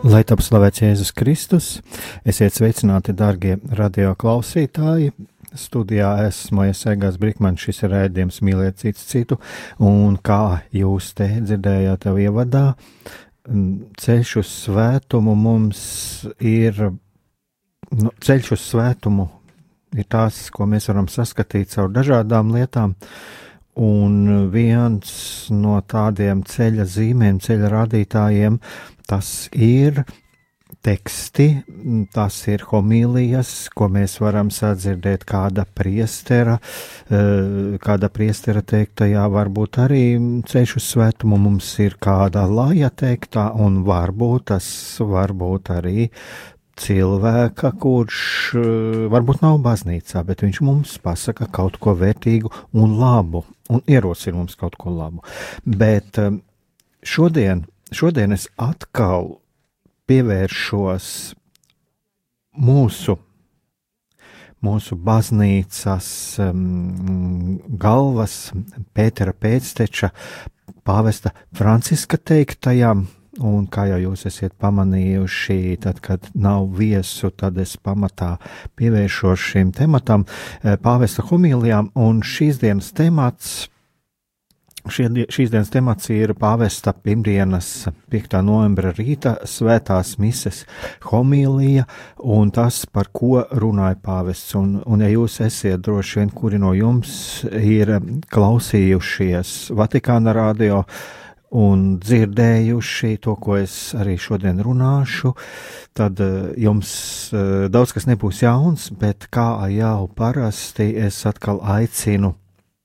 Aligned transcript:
Lai 0.00 0.22
top 0.24 0.40
slavēts 0.40 0.80
Jēzus 0.80 1.10
Kristus, 1.12 1.66
esiet 2.24 2.54
sveicināti, 2.56 3.12
darbie 3.12 3.58
radio 3.76 4.14
klausītāji. 4.16 5.10
Studijā 5.60 6.14
esmu 6.24 6.64
Iesēgās 6.70 7.18
Brīkmanis, 7.20 7.66
šis 7.66 7.82
ir 7.84 7.92
rēdījums 7.92 8.38
mīliet 8.46 8.78
cits 8.80 9.04
citu, 9.10 9.36
un 9.76 10.16
kā 10.24 10.62
jūs 10.72 11.10
te 11.18 11.26
dzirdējāt 11.42 12.06
jau 12.08 12.14
ievadā, 12.22 12.64
ceļš 14.00 14.32
uz 14.40 14.54
svētumu 14.62 15.34
mums 15.36 15.82
ir, 16.38 16.80
nu, 17.92 18.14
ceļš 18.24 18.54
uz 18.56 18.64
svētumu 18.70 19.28
ir 20.00 20.08
tās, 20.08 20.46
ko 20.54 20.64
mēs 20.70 20.88
varam 20.88 21.10
saskatīt 21.12 21.74
caur 21.74 21.92
dažādām 21.92 22.54
lietām, 22.56 22.96
un 23.78 24.48
viens 24.52 25.12
no 25.54 25.78
tādiem 25.86 26.42
ceļa 26.46 26.88
zīmēm, 26.88 27.38
ceļa 27.42 27.70
rādītājiem 27.74 28.58
tas 29.10 29.48
ir 29.54 30.04
teksti, 30.80 31.46
tas 32.14 32.36
ir 32.48 32.62
homīlijas, 32.70 33.68
ko 33.76 33.90
mēs 33.92 34.16
varam 34.22 34.48
sadzirdēt 34.54 35.26
kāda 35.28 35.66
priestera, 35.66 36.56
eh, 37.10 37.76
kāda 37.82 38.08
priestera 38.08 38.62
teiktajā, 38.62 39.26
varbūt 39.28 39.80
arī 39.84 40.04
ceļš 40.48 40.76
uz 40.76 40.86
svētumu 40.94 41.38
mums 41.38 41.68
ir 41.80 41.98
kāda 42.00 42.46
laja 42.48 42.90
teiktā, 42.90 43.50
un 43.54 43.82
varbūt 43.84 44.46
tas 44.54 44.66
varbūt 45.00 45.74
arī 45.76 46.08
cilvēka, 46.80 47.72
kurš 47.80 48.20
eh, 48.58 49.08
varbūt 49.12 49.42
nav 49.44 49.58
baznīcā, 49.64 50.24
bet 50.28 50.44
viņš 50.46 50.62
mums 50.66 50.96
pasaka 51.02 51.48
kaut 51.52 51.80
ko 51.82 51.96
vērtīgu 51.98 52.52
un 52.72 52.96
labu, 53.00 53.44
un 53.70 53.84
ierosina 53.86 54.38
mums 54.40 54.56
kaut 54.60 54.78
ko 54.80 54.94
labu. 54.94 55.24
Bet 55.64 56.18
eh, 56.18 56.32
šodien 57.02 57.66
šodien 57.94 58.34
es 58.34 58.46
atkal 58.60 59.36
pievēršos 60.10 61.06
mūsu, 62.60 63.16
mūsu 64.64 64.98
baznīcas 64.98 66.10
um, 66.44 67.58
galvas, 67.80 68.50
Pētera 68.94 69.34
pēcteča, 69.34 70.10
pāvesta 70.86 71.34
Franciska 71.56 72.18
teiktajam. 72.18 73.06
Un 73.38 73.68
kā 73.70 73.84
jau 73.86 73.98
jūs 74.02 74.26
esat 74.26 74.56
pamanījuši, 74.58 75.76
tad, 75.84 76.00
kad 76.02 76.26
nav 76.34 76.66
viesu, 76.74 77.30
tad 77.30 77.60
es 77.62 77.76
pamatā 77.78 78.32
pievēršos 78.74 79.50
šim 79.52 79.70
tematam, 79.76 80.26
eh, 80.64 80.74
pāvesta 80.74 81.22
homilijām, 81.28 81.92
un 81.94 82.24
šīs 82.26 82.58
dienas 82.58 82.90
temats 82.92 83.68
Šie, 84.88 85.10
šīs 85.28 85.50
dienas 85.52 85.68
temats 85.68 86.08
ir 86.08 86.32
pāvesta 86.40 86.94
pirmdienas 86.96 87.90
5. 88.08 88.38
novembra 88.40 88.94
rīta 88.96 89.34
svētās 89.44 90.14
mises 90.22 90.62
homīlija 91.04 91.84
un 92.24 92.48
tas, 92.54 92.86
par 92.88 93.10
ko 93.12 93.42
runāja 93.52 93.98
pāvests. 94.00 94.54
Un, 94.56 94.78
un 94.88 95.04
ja 95.04 95.10
jūs 95.12 95.36
esiet 95.44 95.84
droši 95.84 96.22
vien, 96.22 96.32
kuri 96.32 96.60
no 96.62 96.72
jums 96.72 97.12
ir 97.52 97.98
klausījušies 98.32 99.74
Vatikāna 99.76 100.32
radio 100.32 100.86
un 101.50 101.98
dzirdējuši 101.98 103.16
to, 103.24 103.34
ko 103.42 103.58
es 103.58 103.92
arī 103.98 104.16
šodien 104.20 104.60
runāšu, 104.62 105.34
tad 105.96 106.20
eh, 106.22 106.52
jums 106.62 106.90
eh, 107.34 107.68
daudz 107.72 107.94
kas 107.96 108.06
nebūs 108.10 108.44
jauns, 108.44 108.90
bet 108.94 109.28
kā 109.34 109.52
jau 109.74 110.06
parasti 110.16 110.92
es 110.98 111.24
atkal 111.26 111.62
aicinu, 111.62 112.34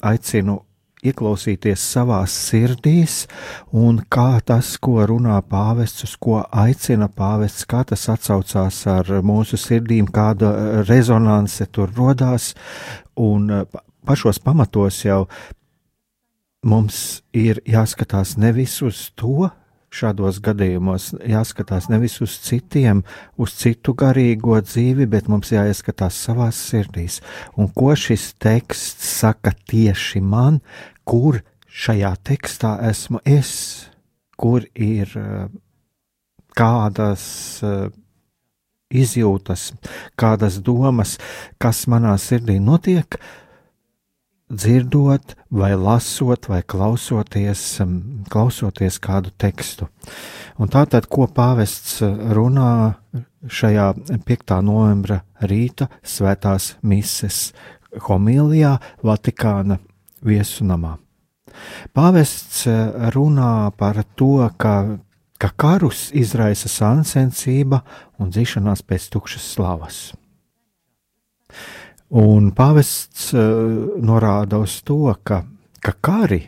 aicinu 0.01 0.63
ieklausīties 1.05 1.81
savās 1.93 2.33
sirdīs, 2.47 3.25
un 3.69 3.99
kā 4.09 4.39
tas, 4.41 4.73
ko 4.81 5.03
runā 5.05 5.37
pāvests, 5.45 6.07
uz 6.07 6.15
ko 6.17 6.39
aicina 6.49 7.05
pāvests, 7.13 7.67
kā 7.69 7.83
tas 7.85 8.07
atsaucās 8.09 8.79
ar 8.89 9.11
mūsu 9.21 9.59
sirdīm, 9.61 10.09
kāda 10.09 10.81
rezonance 10.87 11.67
tur 11.69 11.93
rodās, 11.93 12.55
un 13.15 13.67
pašos 14.05 14.41
pamatos 14.41 15.03
jau 15.05 15.25
mums 16.65 17.21
ir 17.35 17.61
jāskatās 17.69 18.35
nevis 18.41 18.79
uz 18.85 19.09
to, 19.19 19.51
šādos 19.95 20.41
gadījumos 20.43 21.11
jāskatās 21.29 21.87
nevis 21.91 22.17
uz 22.23 22.35
citiem, 22.43 23.03
uz 23.39 23.55
citu 23.59 23.95
garīgo 23.97 24.57
dzīvi, 24.63 25.07
bet 25.07 25.29
mums 25.31 25.53
jāieskatās 25.53 26.17
savās 26.27 26.59
sirdīs. 26.71 27.21
Un 27.55 27.69
ko 27.71 27.93
šis 27.95 28.33
teksts 28.41 29.13
saka 29.21 29.53
tieši 29.69 30.21
man, 30.23 30.59
kur 31.07 31.41
šajā 31.69 32.15
tekstā 32.27 32.77
esmu 32.89 33.21
es, 33.27 33.53
kur 34.39 34.65
ir 34.75 35.11
eh, 35.19 35.47
kādas 36.55 37.25
eh, 37.63 37.87
izjūtas, 38.95 39.71
kādas 40.19 40.59
domas, 40.63 41.17
kas 41.59 41.85
manā 41.91 42.15
sirdī 42.21 42.59
notiek, 42.63 43.19
dzirdot, 44.50 45.35
vai 45.50 45.73
lasot, 45.75 46.47
vai 46.47 46.61
klausoties, 46.61 47.79
mm, 47.79 48.25
klausoties 48.29 49.00
kādu 49.00 49.31
tekstu. 49.38 49.88
Un 50.57 50.69
tātad, 50.69 51.07
ko 51.09 51.28
pāvests 51.28 52.01
runā 52.35 52.95
šajā 53.47 53.94
5. 54.25 54.61
novembra 54.61 55.23
rīta 55.41 55.89
svētās 56.03 56.75
mises 56.81 57.53
homilijā 58.07 58.78
Vatikāna 59.03 59.79
viesunamā. 60.25 60.97
Pāvests 61.95 62.66
eh, 62.67 63.09
runā 63.16 63.72
par 63.77 64.03
to, 64.16 64.50
ka, 64.57 65.00
ka 65.39 65.50
karus 65.56 66.09
izraisa 66.13 66.69
sāncensība 66.72 67.81
un 68.19 68.31
dzīšanās 68.33 68.83
pēc 68.83 69.09
tukšas 69.16 69.50
slavas. 69.56 70.00
Un 72.15 72.51
pāvests 72.55 73.33
uh, 73.35 73.97
norāda 73.99 74.61
uz 74.63 74.77
to, 74.87 75.01
ka, 75.27 75.41
ka 75.83 75.93
kari 75.99 76.45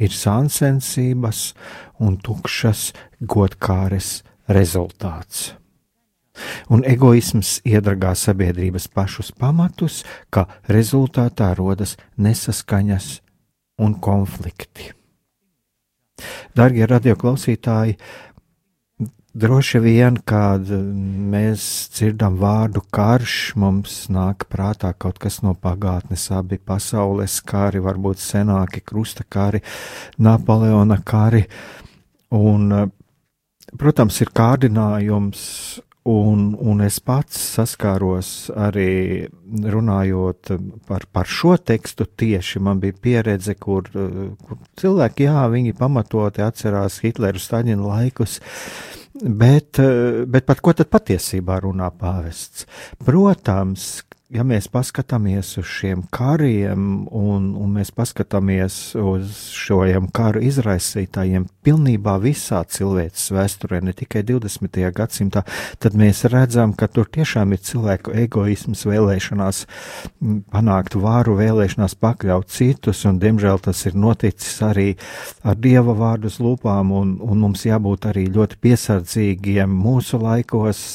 ir 0.00 0.12
sāncensības 0.12 1.50
un 2.00 2.16
tukšas 2.24 2.90
godkāres 3.20 4.22
rezultāts. 4.48 5.50
Un 6.72 6.84
egoisms 6.88 7.58
iedragā 7.68 8.12
sabiedrības 8.16 8.88
pašus 8.92 9.32
pamatus, 9.32 10.02
ka 10.28 10.46
rezultātā 10.68 11.54
rodas 11.56 11.96
nesaskaņas 12.20 13.08
un 13.80 13.96
konflikti. 14.00 14.92
Darbie 16.56 16.88
radioklausītāji, 16.88 17.96
droši 19.36 19.80
vien, 19.84 20.16
kad 20.24 20.68
mēs 21.32 21.62
dzirdam 21.94 22.38
vārdu 22.40 22.82
karš, 22.94 23.36
mums 23.60 23.96
nāk 24.12 24.46
prātā 24.52 24.92
kaut 24.96 25.20
kas 25.22 25.40
no 25.44 25.54
pagātnes, 25.54 26.28
abi 26.34 26.58
pasaules 26.58 27.38
kari, 27.46 27.82
varbūt 27.84 28.22
senāki 28.22 28.84
krusta 28.84 29.26
kari, 29.28 29.62
Napoleona 30.18 30.98
kari. 31.04 31.44
Un, 32.36 32.72
protams, 33.78 34.22
ir 34.24 34.32
kārdinājums 34.34 35.42
Un, 36.06 36.52
un 36.62 36.84
es 36.86 37.00
pats 37.02 37.34
saskāros 37.56 38.28
arī 38.54 39.26
runājot 39.42 40.52
par, 40.86 41.02
par 41.10 41.26
šo 41.26 41.56
tekstu 41.58 42.06
tieši. 42.06 42.60
Man 42.62 42.78
bija 42.78 42.94
pieredze, 43.02 43.56
kur, 43.58 43.88
kur 43.90 44.60
cilvēki, 44.78 45.26
jā, 45.26 45.42
viņi 45.50 45.74
pamatoti 45.74 46.44
atcerās 46.46 47.00
Hitleru 47.02 47.42
Staļina 47.42 47.82
laikus, 47.82 48.38
Bet, 49.22 49.80
bet 50.28 50.44
par 50.44 50.60
ko 50.60 50.74
tad 50.76 50.90
patiesībā 50.92 51.60
runā 51.64 51.88
pāvests? 51.96 52.66
Protams, 53.00 53.86
ja 54.34 54.42
mēs 54.46 54.66
paskatāmies 54.72 55.52
uz 55.60 55.68
šiem 55.70 56.02
kariem 56.14 57.06
un, 57.14 57.52
un 57.54 57.74
mēs 57.76 57.92
paskatāmies 57.94 58.96
uz 58.98 59.36
šiem 59.54 60.08
karu 60.14 60.42
izraisītājiem 60.42 61.46
pilnībā 61.66 62.16
visā 62.22 62.64
cilvēces 62.66 63.30
vēsturē, 63.36 63.80
ne 63.86 63.94
tikai 63.94 64.24
20. 64.26 64.80
gadsimtā, 64.96 65.44
tad 65.82 65.98
mēs 65.98 66.24
redzam, 66.32 66.74
ka 66.74 66.90
tur 66.90 67.06
tiešām 67.06 67.54
ir 67.54 67.62
cilvēku 67.68 68.16
egoisms, 68.26 68.82
vēlēšanās 68.90 69.62
panākt 70.50 70.98
vāru, 70.98 71.38
vēlēšanās 71.38 71.94
pakļaut 72.02 72.50
citus, 72.50 73.04
un 73.06 73.22
diemžēl 73.22 73.62
tas 73.62 73.86
ir 73.86 73.94
noticis 73.94 74.58
arī 74.66 74.88
ar 75.46 75.54
dieva 75.54 75.94
vārdus 75.94 76.40
lūpām, 76.42 76.90
un, 76.98 77.16
un 77.22 77.46
mums 77.46 77.66
jābūt 77.68 78.10
arī 78.10 78.26
ļoti 78.34 78.58
piesardzīgiem 78.66 79.70
mūsu 79.70 80.18
laikos 80.18 80.86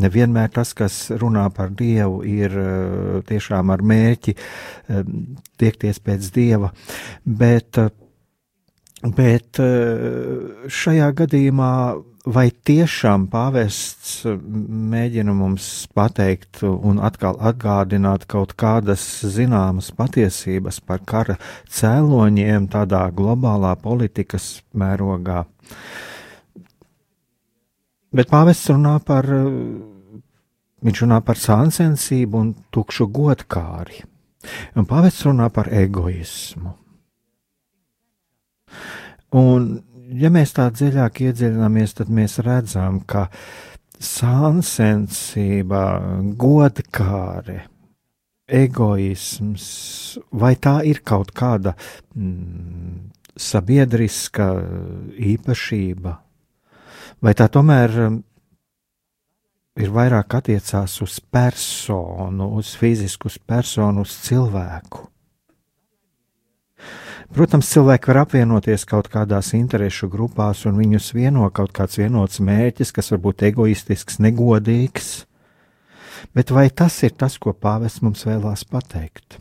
nevienmēr 0.00 0.50
tas, 0.54 0.72
kas 0.76 0.98
runā 1.20 1.46
par 1.54 1.72
Dievu, 1.76 2.22
ir 2.28 2.56
eh, 2.60 3.20
tiešām 3.28 3.72
ar 3.74 3.84
mērķi 3.86 4.34
eh, 4.36 5.06
tiekties 5.60 6.02
pēc 6.04 6.32
Dieva, 6.34 6.72
bet, 7.24 7.80
eh, 7.80 7.90
bet 9.16 9.60
šajā 10.72 11.08
gadījumā 11.20 11.72
vai 12.26 12.48
tiešām 12.50 13.28
pāvests 13.30 14.24
mēģina 14.26 15.34
mums 15.36 15.68
pateikt 15.94 16.64
un 16.66 16.98
atkal 17.04 17.38
atgādināt 17.38 18.26
kaut 18.30 18.56
kādas 18.58 19.04
zināmas 19.36 19.92
patiesības 19.94 20.80
par 20.82 21.04
kara 21.06 21.36
cēloņiem 21.70 22.66
tādā 22.72 23.04
globālā 23.14 23.76
politikas 23.78 24.56
mērogā? 24.74 25.44
Bet 28.16 28.30
pāvests 28.32 28.70
runā 28.72 28.96
par, 29.04 29.26
viņš 30.86 31.02
runā 31.04 31.20
par 31.26 31.40
sāncensību 31.40 32.40
un 32.40 32.52
tukšu 32.72 33.08
godkāri. 33.12 34.04
Un 34.78 34.86
pāvests 34.88 35.26
runā 35.26 35.50
par 35.52 35.68
egoismu. 35.74 36.72
Un, 39.36 39.70
ja 40.16 40.30
mēs 40.32 40.54
tā 40.56 40.68
dziļāk 40.72 41.20
iedziļināmies, 41.26 41.96
tad 41.98 42.12
mēs 42.14 42.38
redzam, 42.46 43.00
ka 43.04 43.26
sāncensība, 44.00 45.82
godkāre, 46.40 47.58
egoisms, 48.46 49.66
vai 50.30 50.54
tā 50.62 50.78
ir 50.86 51.02
kaut 51.04 51.32
kāda 51.36 51.74
mm, 52.14 53.10
sabiedriska 53.36 54.52
īpašība, 55.34 56.14
vai 57.22 57.34
tā 57.36 57.48
tomēr 57.52 57.98
um, 58.06 58.16
ir 59.76 59.92
vairāk 59.92 60.38
attiecās 60.38 60.96
uz 61.04 61.18
personu, 61.20 62.52
uz 62.56 62.72
fizisku 62.78 63.30
personu, 63.46 64.06
uz 64.06 64.16
cilvēku. 64.26 65.06
Protams, 67.36 67.68
cilvēki 67.74 68.12
var 68.12 68.20
apvienoties 68.22 68.84
kaut 68.86 69.08
kādās 69.10 69.50
interešu 69.58 70.08
grupās, 70.08 70.62
un 70.68 70.78
viņus 70.78 71.10
vieno 71.16 71.48
kaut 71.50 71.72
kāds 71.74 71.98
vienots 71.98 72.38
mērķis, 72.38 72.92
kas 72.94 73.10
var 73.12 73.20
būt 73.24 73.42
egoistisks, 73.50 74.20
negodīgs. 74.22 75.26
Bet 76.36 76.52
vai 76.54 76.68
tas 76.70 77.00
ir 77.02 77.16
tas, 77.18 77.36
ko 77.38 77.52
pāvests 77.52 78.04
mums 78.04 78.22
vēlās 78.28 78.62
pateikt? 78.70 79.40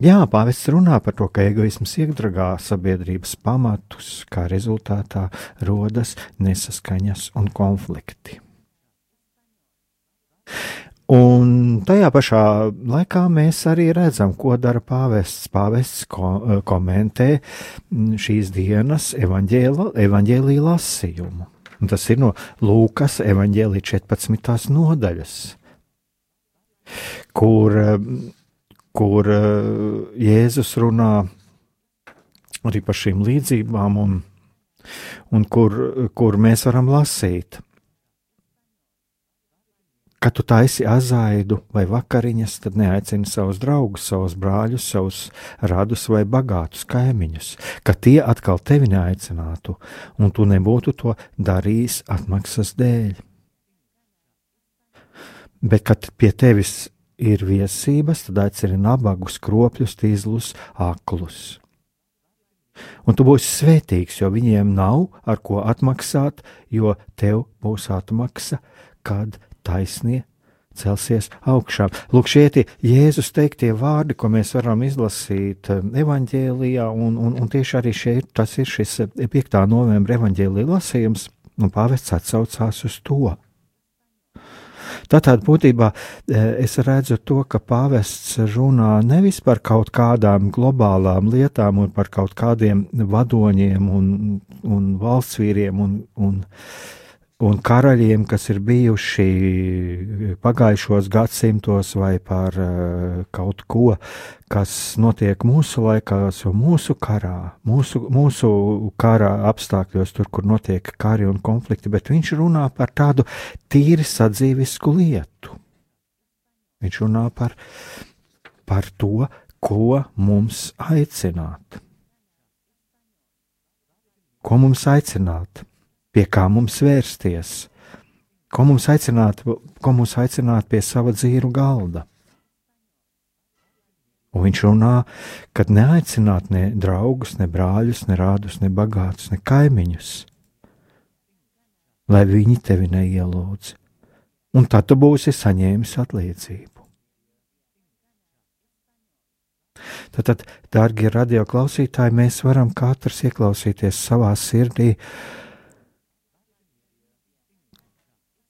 Jā, 0.00 0.22
pāvests 0.32 0.70
runā 0.72 0.96
par 1.04 1.12
to, 1.12 1.26
ka 1.28 1.44
egoisms 1.44 1.90
iedragā 2.00 2.54
sabiedrības 2.64 3.34
pamatus, 3.44 4.22
kā 4.32 4.46
rezultātā 4.48 5.26
rodas 5.68 6.14
nesaskaņas 6.40 7.26
un 7.36 7.50
konflikti. 7.52 8.38
Un 11.12 11.82
tajā 11.84 12.08
pašā 12.14 12.40
laikā 12.94 13.26
mēs 13.34 13.60
arī 13.68 13.90
redzam, 13.92 14.32
ko 14.32 14.56
dara 14.56 14.80
pāvests. 14.80 15.50
Pāvests 15.52 16.08
ko, 16.08 16.32
komentē 16.64 17.42
šīs 17.92 18.54
dienas 18.56 19.12
evaņģēlīja 19.20 20.66
lasījumu. 20.70 21.48
Un 21.80 21.92
tas 21.92 22.08
ir 22.08 22.24
no 22.24 22.32
Lūkas 22.64 23.20
evaņģēlīja 23.20 23.88
14. 24.00 24.72
nodaļas, 24.72 25.38
kur 27.36 27.76
kur 28.96 29.28
eh, 29.30 29.70
Jēzus 30.20 30.74
runā 30.82 31.12
arī 32.66 32.82
par 32.84 32.96
šīm 32.96 33.24
līdzībām, 33.24 33.96
un, 34.00 34.20
un 35.32 35.48
kur, 35.48 35.76
kur 36.16 36.38
mēs 36.40 36.66
varam 36.68 36.90
lasīt. 36.92 37.60
Kad 40.20 40.34
tu 40.36 40.44
taisi 40.44 40.84
azaidu 40.84 41.62
vai 41.72 41.86
vakariņas, 41.88 42.58
tad 42.66 42.74
neaicini 42.76 43.24
savus 43.24 43.56
draugus, 43.62 44.04
savus 44.10 44.34
brāļus, 44.36 44.88
savus 44.92 45.20
radus 45.64 46.04
vai 46.12 46.26
bagātus 46.28 46.84
kaimiņus, 46.84 47.54
ka 47.80 47.94
tie 47.96 48.18
atkal 48.20 48.60
tevi 48.60 48.90
neaicinātu, 48.92 49.78
un 50.20 50.34
tu 50.36 50.44
nebūtu 50.44 50.92
to 51.00 51.16
darījis 51.40 52.02
atmaksas 52.12 52.74
dēļ. 52.76 53.16
Bet, 55.60 55.88
kad 55.88 56.12
pie 56.20 56.34
tevis 56.36 56.90
ir 57.20 57.44
viesības, 57.46 58.26
tad 58.28 58.40
aicini 58.46 58.78
nabagus, 58.80 59.38
kropļus, 59.42 59.96
tīzlus, 60.00 60.54
aklus. 60.80 61.58
Un 63.04 63.16
tu 63.16 63.26
būsi 63.28 63.48
svētīgs, 63.60 64.22
jo 64.22 64.30
viņiem 64.32 64.72
nav 64.76 65.10
ar 65.28 65.40
ko 65.44 65.60
atmaksāt, 65.68 66.40
jo 66.72 66.96
tev 67.20 67.44
būs 67.60 67.90
atmaksa, 67.92 68.60
kad 69.04 69.36
taisnie 69.66 70.22
celsies 70.80 71.28
augšā. 71.48 71.88
Lūk, 72.14 72.30
šie 72.30 72.46
ir 72.48 72.70
Jēzus 72.84 73.32
teiktie 73.36 73.72
vārdi, 73.76 74.16
ko 74.16 74.30
mēs 74.32 74.54
varam 74.56 74.84
izlasīt 74.86 75.68
um, 75.74 75.92
evanģēlijā, 75.98 76.86
un, 76.88 77.18
un, 77.20 77.36
un 77.36 77.50
tieši 77.52 77.76
arī 77.80 77.92
šeit 77.96 78.30
tas 78.36 78.56
ir 78.58 78.70
šis 78.70 78.96
5. 79.18 79.36
Uh, 79.50 79.66
novembra 79.68 80.16
evanģēlija 80.16 80.70
lasījums, 80.70 81.28
un 81.60 81.72
pāvests 81.74 82.14
atsaucās 82.16 82.84
uz 82.88 83.00
to. 83.04 83.34
Tātad 85.10 85.44
būtībā 85.46 85.90
e, 85.92 86.42
es 86.64 86.78
redzu 86.86 87.18
to, 87.24 87.42
ka 87.44 87.60
pāvests 87.60 88.38
runā 88.54 89.00
nevis 89.06 89.40
par 89.44 89.62
kaut 89.64 89.92
kādām 89.94 90.50
globālām 90.54 91.30
lietām 91.32 91.82
un 91.84 91.90
par 91.94 92.10
kaut 92.12 92.34
kādiem 92.38 92.86
vadoņiem 92.92 93.90
un, 93.90 94.08
un 94.64 94.88
valstsvīriem 95.00 95.80
un, 95.80 95.98
un 96.16 96.40
un 97.40 97.56
karaļiem, 97.64 98.26
kas 98.28 98.48
ir 98.52 98.60
bijuši 98.64 99.26
pagājušos 100.44 101.08
gadsimtos, 101.12 101.94
vai 101.96 102.18
par 102.20 102.56
uh, 102.60 103.22
kaut 103.32 103.64
ko, 103.70 103.94
kas 104.52 104.72
notiek 105.00 105.44
mūsu 105.48 105.86
laikās, 105.86 106.42
un 106.50 106.58
mūsu 106.60 106.96
karā, 107.00 107.54
mūsu, 107.66 108.02
mūsu 108.12 108.50
kara 109.00 109.32
apstākļos, 109.50 110.12
tur, 110.16 110.28
kur 110.32 110.48
notiek 110.48 110.92
kari 111.00 111.28
un 111.28 111.40
konflikti, 111.44 111.92
bet 111.92 112.12
viņš 112.12 112.34
runā 112.40 112.66
par 112.76 112.92
tādu 112.92 113.24
tīri 113.72 114.04
sadzīvisku 114.04 114.94
lietu. 114.98 115.56
Viņš 116.80 117.00
runā 117.04 117.26
par, 117.36 117.56
par 118.68 118.88
to, 119.00 119.28
ko 119.60 120.02
mums 120.16 120.70
aicināt. 120.80 121.80
Ko 124.40 124.56
mums 124.56 124.86
aicināt? 124.88 125.66
Pie 126.14 126.26
kā 126.26 126.46
mums 126.50 126.80
vērsties, 126.82 127.68
ko 128.50 128.66
mums 128.66 128.88
aicināt, 128.90 129.42
ko 129.44 129.92
mums 129.94 130.16
aicināt 130.18 130.68
pie 130.70 130.82
sava 130.82 131.14
dzīru 131.14 131.50
galda. 131.54 132.06
Un 134.30 134.46
viņš 134.46 134.62
runā, 134.62 134.94
ka 135.54 135.66
neaicināt 135.66 136.52
ne 136.54 136.68
draugus, 136.70 137.34
ne 137.40 137.48
brāļus, 137.50 138.04
ne 138.06 138.18
rādus, 138.18 138.60
ne 138.62 138.70
bagātus, 138.70 139.30
ne 139.32 139.40
kaimiņus, 139.42 140.10
lai 142.10 142.22
viņi 142.30 142.60
tevi 142.66 142.86
neielūdz, 142.92 143.72
un 144.54 144.68
tad 144.70 144.86
tu 144.86 144.98
būsi 144.98 145.34
saņēmis 145.34 145.96
atlīdzību. 146.04 146.68
Tātad, 150.14 150.42
dārgie 150.74 151.10
radioklausītāji, 151.10 152.14
mēs 152.14 152.42
varam 152.44 152.70
katrs 152.76 153.22
ieklausīties 153.26 153.98
savā 153.98 154.30
sirdī, 154.38 154.92
uh, 154.92 155.40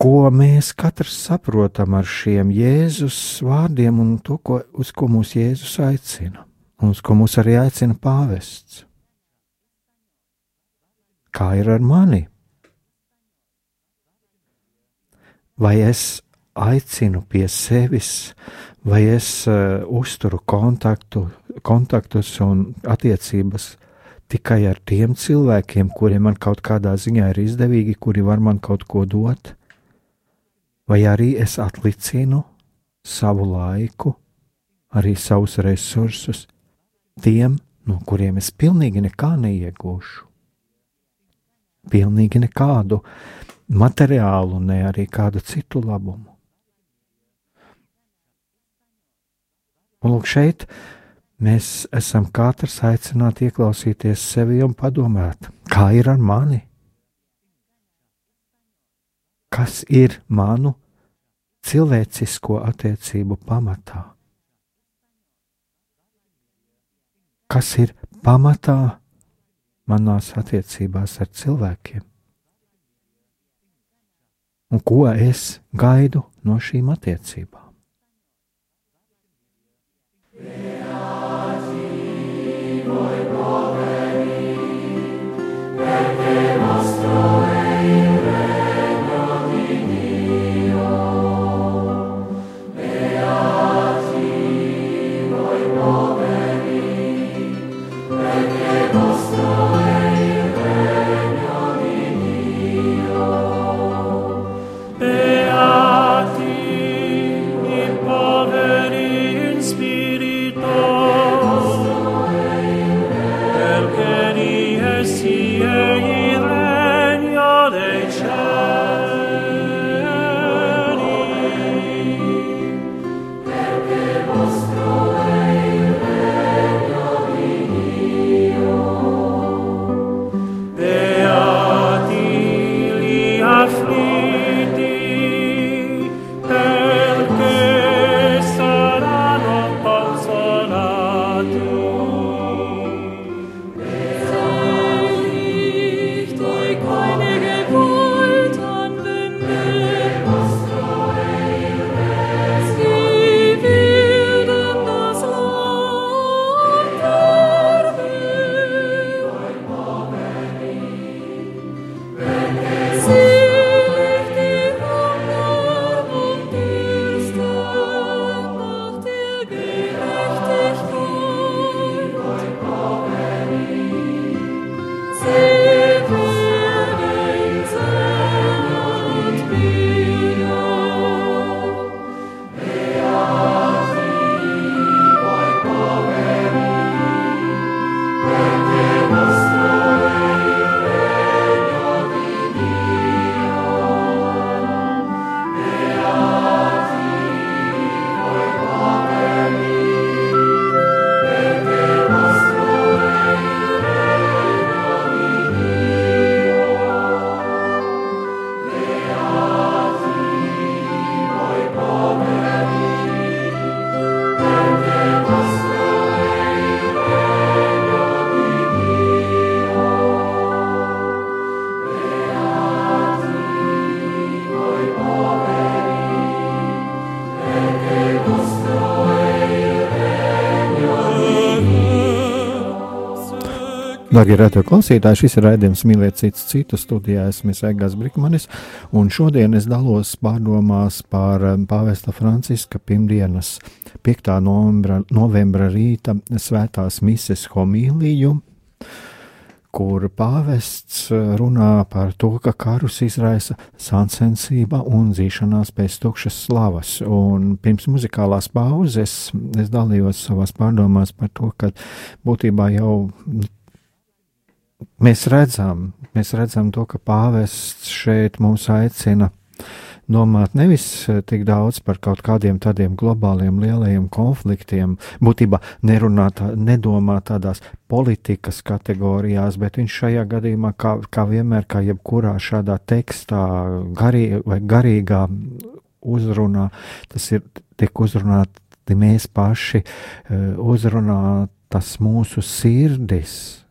ko 0.01 0.31
mēs 0.33 0.73
katrs 0.73 1.13
saprotam 1.27 1.95
ar 1.99 2.07
šiem 2.09 2.49
Jēzus 2.57 3.19
vārdiem 3.45 3.99
un 4.01 4.15
to, 4.25 4.39
ko, 4.41 4.63
uz 4.73 4.95
ko 4.97 5.11
mūs 5.13 5.35
Jēzus 5.37 5.77
aicina, 5.85 6.47
un 6.81 6.95
uz 6.95 7.03
ko 7.05 7.17
mūs 7.19 7.37
arī 7.43 7.59
aicina 7.61 7.97
pāvests. 8.01 8.87
Kā 11.37 11.53
ir 11.61 11.69
ar 11.71 11.85
mani? 11.85 12.25
Vai 15.61 15.77
es 15.85 16.23
aicinu 16.57 17.21
pie 17.29 17.45
sevis, 17.53 18.33
vai 18.83 19.05
es 19.13 19.29
uh, 19.53 19.85
uzturu 19.85 20.41
kontaktu, 20.49 21.27
kontaktus 21.63 22.33
un 22.41 22.71
attiecības 22.89 23.75
tikai 24.33 24.63
ar 24.71 24.81
tiem 24.89 25.13
cilvēkiem, 25.13 25.93
kuriem 25.93 26.31
man 26.31 26.41
kaut 26.41 26.65
kādā 26.65 26.97
ziņā 26.97 27.35
ir 27.35 27.45
izdevīgi, 27.45 28.01
kuri 28.01 28.25
var 28.25 28.41
man 28.41 28.63
kaut 28.65 28.89
ko 28.89 29.05
dot, 29.05 29.59
vai 30.91 31.05
arī 31.07 31.37
es 31.39 31.59
atlicinu 31.63 32.43
savu 33.07 33.47
laiku, 33.53 34.17
arī 34.91 35.15
savus 35.15 35.61
resursus 35.63 36.49
tiem, 37.23 37.59
no 37.87 38.01
kuriem 38.07 38.41
es 38.43 38.51
pilnīgi 38.51 39.05
nekā 39.05 39.37
neiegūšu. 39.39 40.27
Pilnīgi 41.91 42.43
nekādu 42.43 42.99
materiālu, 43.71 44.59
ne 44.61 44.83
arī 44.89 45.07
kādu 45.07 45.41
citu 45.41 45.81
labumu. 45.85 46.27
Un 50.01 50.15
lūk, 50.15 50.27
šeit 50.27 50.65
mēs 51.41 51.87
esam 51.97 52.27
katrs 52.35 52.81
aicināti 52.89 53.49
ieklausīties 53.49 54.27
sevi 54.33 54.63
un 54.65 54.75
padomāt, 54.75 55.51
kā 55.71 55.91
ir 55.97 56.09
ar 56.11 56.19
mani? 56.19 56.65
Kas 59.51 59.83
ir 59.91 60.21
manu 60.29 60.77
cilvēcisko 61.67 62.61
attiecību 62.69 63.37
pamatā? 63.47 64.05
Kas 67.51 67.73
ir 67.83 67.97
pamatā 68.23 68.79
manās 69.91 70.31
attiecībās 70.39 71.19
ar 71.21 71.33
cilvēkiem? 71.35 72.05
Un 74.71 74.85
ko 74.87 75.03
es 75.11 75.59
gaidu 75.75 76.23
no 76.47 76.61
šīm 76.63 76.93
attiecībām? 76.95 77.67
Darbie 234.11 234.35
radio 234.35 234.65
klausītāji, 234.67 235.21
šis 235.21 235.37
ir 235.39 235.45
raidījums 235.47 235.85
Mīlēt 235.87 236.17
citus 236.19 236.49
citu 236.51 236.75
studijā. 236.75 237.29
Esmu 237.31 237.53
Egāns 237.69 237.93
Brikmanis, 237.95 238.49
un 238.91 239.07
šodien 239.07 239.53
es 239.55 239.69
dalos 239.71 240.17
pārdomās 240.19 240.97
par 241.07 241.45
um, 241.47 241.63
pāvesta 241.71 242.11
Franciska 242.11 242.81
pirmdienas 242.83 243.53
5. 244.03 244.33
novembra, 244.43 244.97
novembra 245.15 245.69
rīta 245.71 246.17
svētās 246.27 246.99
mises 247.07 247.45
homīliju, 247.53 248.33
kur 249.71 250.09
pāvests 250.11 251.05
uh, 251.15 251.37
runā 251.39 251.71
par 251.95 252.11
to, 252.19 252.33
ka 252.43 252.51
karus 252.51 252.99
izraisa 253.07 253.55
sāncensība 253.79 254.83
un 254.91 255.15
dzīšanās 255.15 255.71
pēc 255.79 256.01
tukšas 256.03 256.43
slavas. 256.49 256.97
Un 257.07 257.55
pirms 257.63 257.87
muzikālās 257.95 258.51
pauzes 258.51 259.17
es 259.55 259.71
dalījos 259.71 260.27
savās 260.27 260.51
pārdomās 260.59 261.15
par 261.15 261.31
to, 261.31 261.55
ka 261.55 261.71
būtībā 262.27 262.73
jau 262.75 262.99
mēs 265.03 265.27
redzam, 265.31 265.93
mēs 266.17 266.35
redzam 266.39 266.71
to, 266.75 266.87
ka 266.89 266.99
pāvests 266.99 267.91
šeit 267.91 268.41
mūs 268.43 268.69
aicina 268.73 269.31
domāt 270.11 270.57
nevis 270.59 270.85
eh, 271.09 271.21
tik 271.27 271.45
daudz 271.49 271.81
par 271.87 272.01
kaut 272.03 272.23
kādiem 272.27 272.59
tādiem 272.63 272.97
globāliem 272.99 273.61
lielajiem 273.63 274.09
konfliktiem, 274.13 274.97
būtībā 275.23 275.61
nerunāt, 275.87 276.43
nedomāt 276.57 277.29
tādās 277.31 277.63
politikas 277.91 278.61
kategorijās, 278.67 279.59
bet 279.61 279.79
viņš 279.81 279.99
šajā 280.03 280.25
gadījumā, 280.35 280.73
kā, 280.81 280.97
kā 281.13 281.27
vienmēr, 281.31 281.69
kā 281.71 281.85
jebkurā 281.87 282.35
šādā 282.43 282.81
tekstā 282.91 283.45
garī, 283.97 284.41
vai 284.47 284.61
garīgā 284.61 285.27
uzrunā, 286.01 286.71
tas 287.13 287.31
ir 287.37 287.47
tiek 287.79 288.03
uzrunāti 288.03 288.59
mēs 288.99 289.29
paši, 289.31 289.85
eh, 289.85 290.39
uzrunā 290.59 291.49
tas 291.71 291.99
mūsu 292.03 292.43
sirdis, 292.43 293.63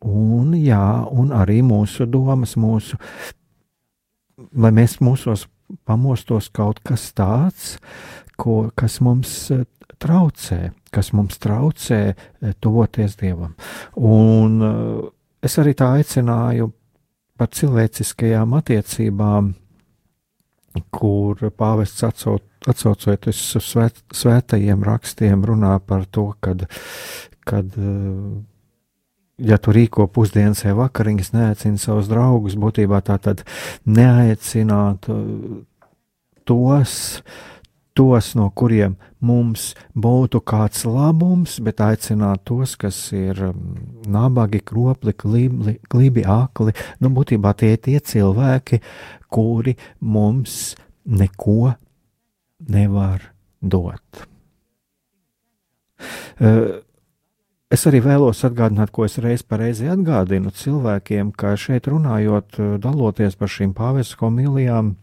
Un, 0.00 0.54
jā, 0.56 0.80
un 1.12 1.32
arī 1.36 1.58
mūsu 1.64 2.06
domas, 2.08 2.54
mūsu, 2.56 2.96
lai 4.56 4.70
mēs 4.72 4.96
mūsos 5.04 5.44
pamostos 5.84 6.48
kaut 6.56 6.80
kas 6.86 7.10
tāds, 7.12 7.74
ko, 8.40 8.70
kas 8.78 9.00
mums 9.04 9.32
e, 9.52 9.62
traucē, 10.00 10.70
kas 10.94 11.12
mums 11.12 11.36
traucē 11.42 12.00
e, 12.08 12.52
tuvoties 12.64 13.18
Dievam. 13.20 13.54
Un 13.96 14.60
e, 14.64 14.74
es 15.44 15.58
arī 15.60 15.76
tā 15.76 15.92
aicināju 15.98 16.70
par 17.40 17.52
cilvēciskajām 17.56 18.56
attiecībām, 18.56 19.54
kur 20.94 21.40
pāvests 21.58 22.04
atsauc, 22.06 22.44
atsaucoties 22.70 23.40
uz 23.58 23.68
svēt, 23.68 24.02
svētajiem 24.14 24.84
rakstiem 24.86 25.44
runā 25.48 25.74
par 25.84 26.04
to, 26.12 26.30
kad, 26.40 26.66
kad 27.48 27.76
ja 29.44 29.58
tu 29.58 29.74
rīko 29.74 30.06
pusdienas 30.12 30.64
vai 30.66 30.74
vakariņas, 30.84 31.32
neaicini 31.34 31.80
savus 31.80 32.10
draugus, 32.10 32.58
būtībā 32.60 33.00
tā 33.06 33.18
tad 33.22 33.44
neaicināt 33.88 35.08
tos, 36.48 36.94
tos, 37.96 38.34
no 38.38 38.48
kuriem 38.56 38.96
mums 39.20 39.70
būtu 39.92 40.40
kāds 40.46 40.86
labums, 40.88 41.58
bet 41.64 41.82
aicināt 41.84 42.44
tos, 42.48 42.76
kas 42.80 42.98
ir 43.16 43.36
mm, 43.50 44.08
nabagi, 44.10 44.62
kropli, 44.64 45.14
glībi, 45.16 45.76
glībi 45.92 46.24
akli. 46.24 46.74
Nu, 47.00 47.12
būtībā 47.14 47.52
tie 47.60 47.74
ir 47.76 47.82
tie 47.84 47.98
cilvēki, 48.00 48.80
kuri 49.30 49.76
mums 50.00 50.74
neko 51.04 51.74
nevar 52.72 53.30
dot. 53.60 54.24
Es 57.70 57.84
arī 57.86 58.00
vēlos 58.02 58.40
atgādināt, 58.42 58.90
ko 58.90 59.04
es 59.06 59.14
reiz 59.22 59.44
pareizi 59.46 59.86
atgādinu 59.92 60.50
cilvēkiem, 60.50 61.28
ka 61.38 61.52
šeit 61.54 61.86
runājot, 61.86 62.56
daloties 62.82 63.36
par 63.38 63.52
šīm 63.52 63.76
pāvestu 63.78 64.18
homilijām, 64.24 64.96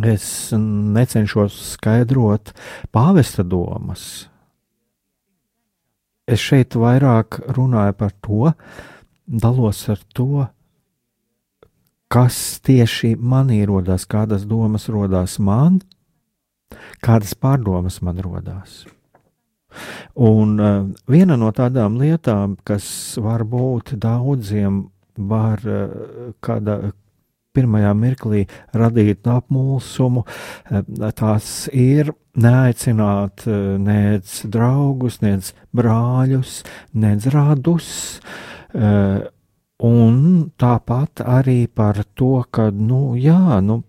es 0.00 0.24
necenšos 0.56 1.58
skaidrot 1.74 2.54
pāvesta 2.96 3.44
domas. 3.44 4.30
Es 6.24 6.40
šeit 6.40 6.78
vairāk 6.80 7.42
runāju 7.52 7.96
par 7.98 8.14
to, 8.24 8.52
dalos 9.26 9.82
ar 9.92 10.00
to, 10.16 10.46
kas 12.08 12.38
tieši 12.64 13.16
manī 13.20 13.60
rodās, 13.68 14.06
kādas 14.08 14.46
domas 14.48 14.88
rodās 14.88 15.36
man, 15.36 15.82
kādas 17.04 17.36
pārdomas 17.36 18.00
man 18.00 18.22
rodās. 18.24 18.86
Un 20.20 20.56
uh, 20.60 20.80
viena 21.08 21.36
no 21.40 21.48
tādām 21.56 21.96
lietām, 21.96 22.58
kas 22.68 22.84
varbūt 23.16 23.94
daudziem 24.00 24.82
var 25.16 25.62
uh, 25.64 26.34
kādā 26.44 26.92
pirmajā 27.56 27.94
mirklī 27.96 28.44
radīt 28.76 29.24
apmulsumu, 29.32 30.26
uh, 30.26 31.10
tās 31.16 31.70
ir 31.72 32.12
neaicināt 32.36 33.46
uh, 33.48 33.78
nec 33.80 34.36
draugus, 34.44 35.22
nec 35.24 35.54
brāļus, 35.72 36.60
nec 36.92 37.28
radus. 37.32 38.20
Uh, 38.76 39.24
un 39.80 40.50
tāpat 40.60 41.24
arī 41.24 41.64
par 41.64 42.04
to, 42.12 42.44
ka, 42.52 42.68
nu, 42.70 43.16
jā, 43.16 43.62
nu, 43.64 43.80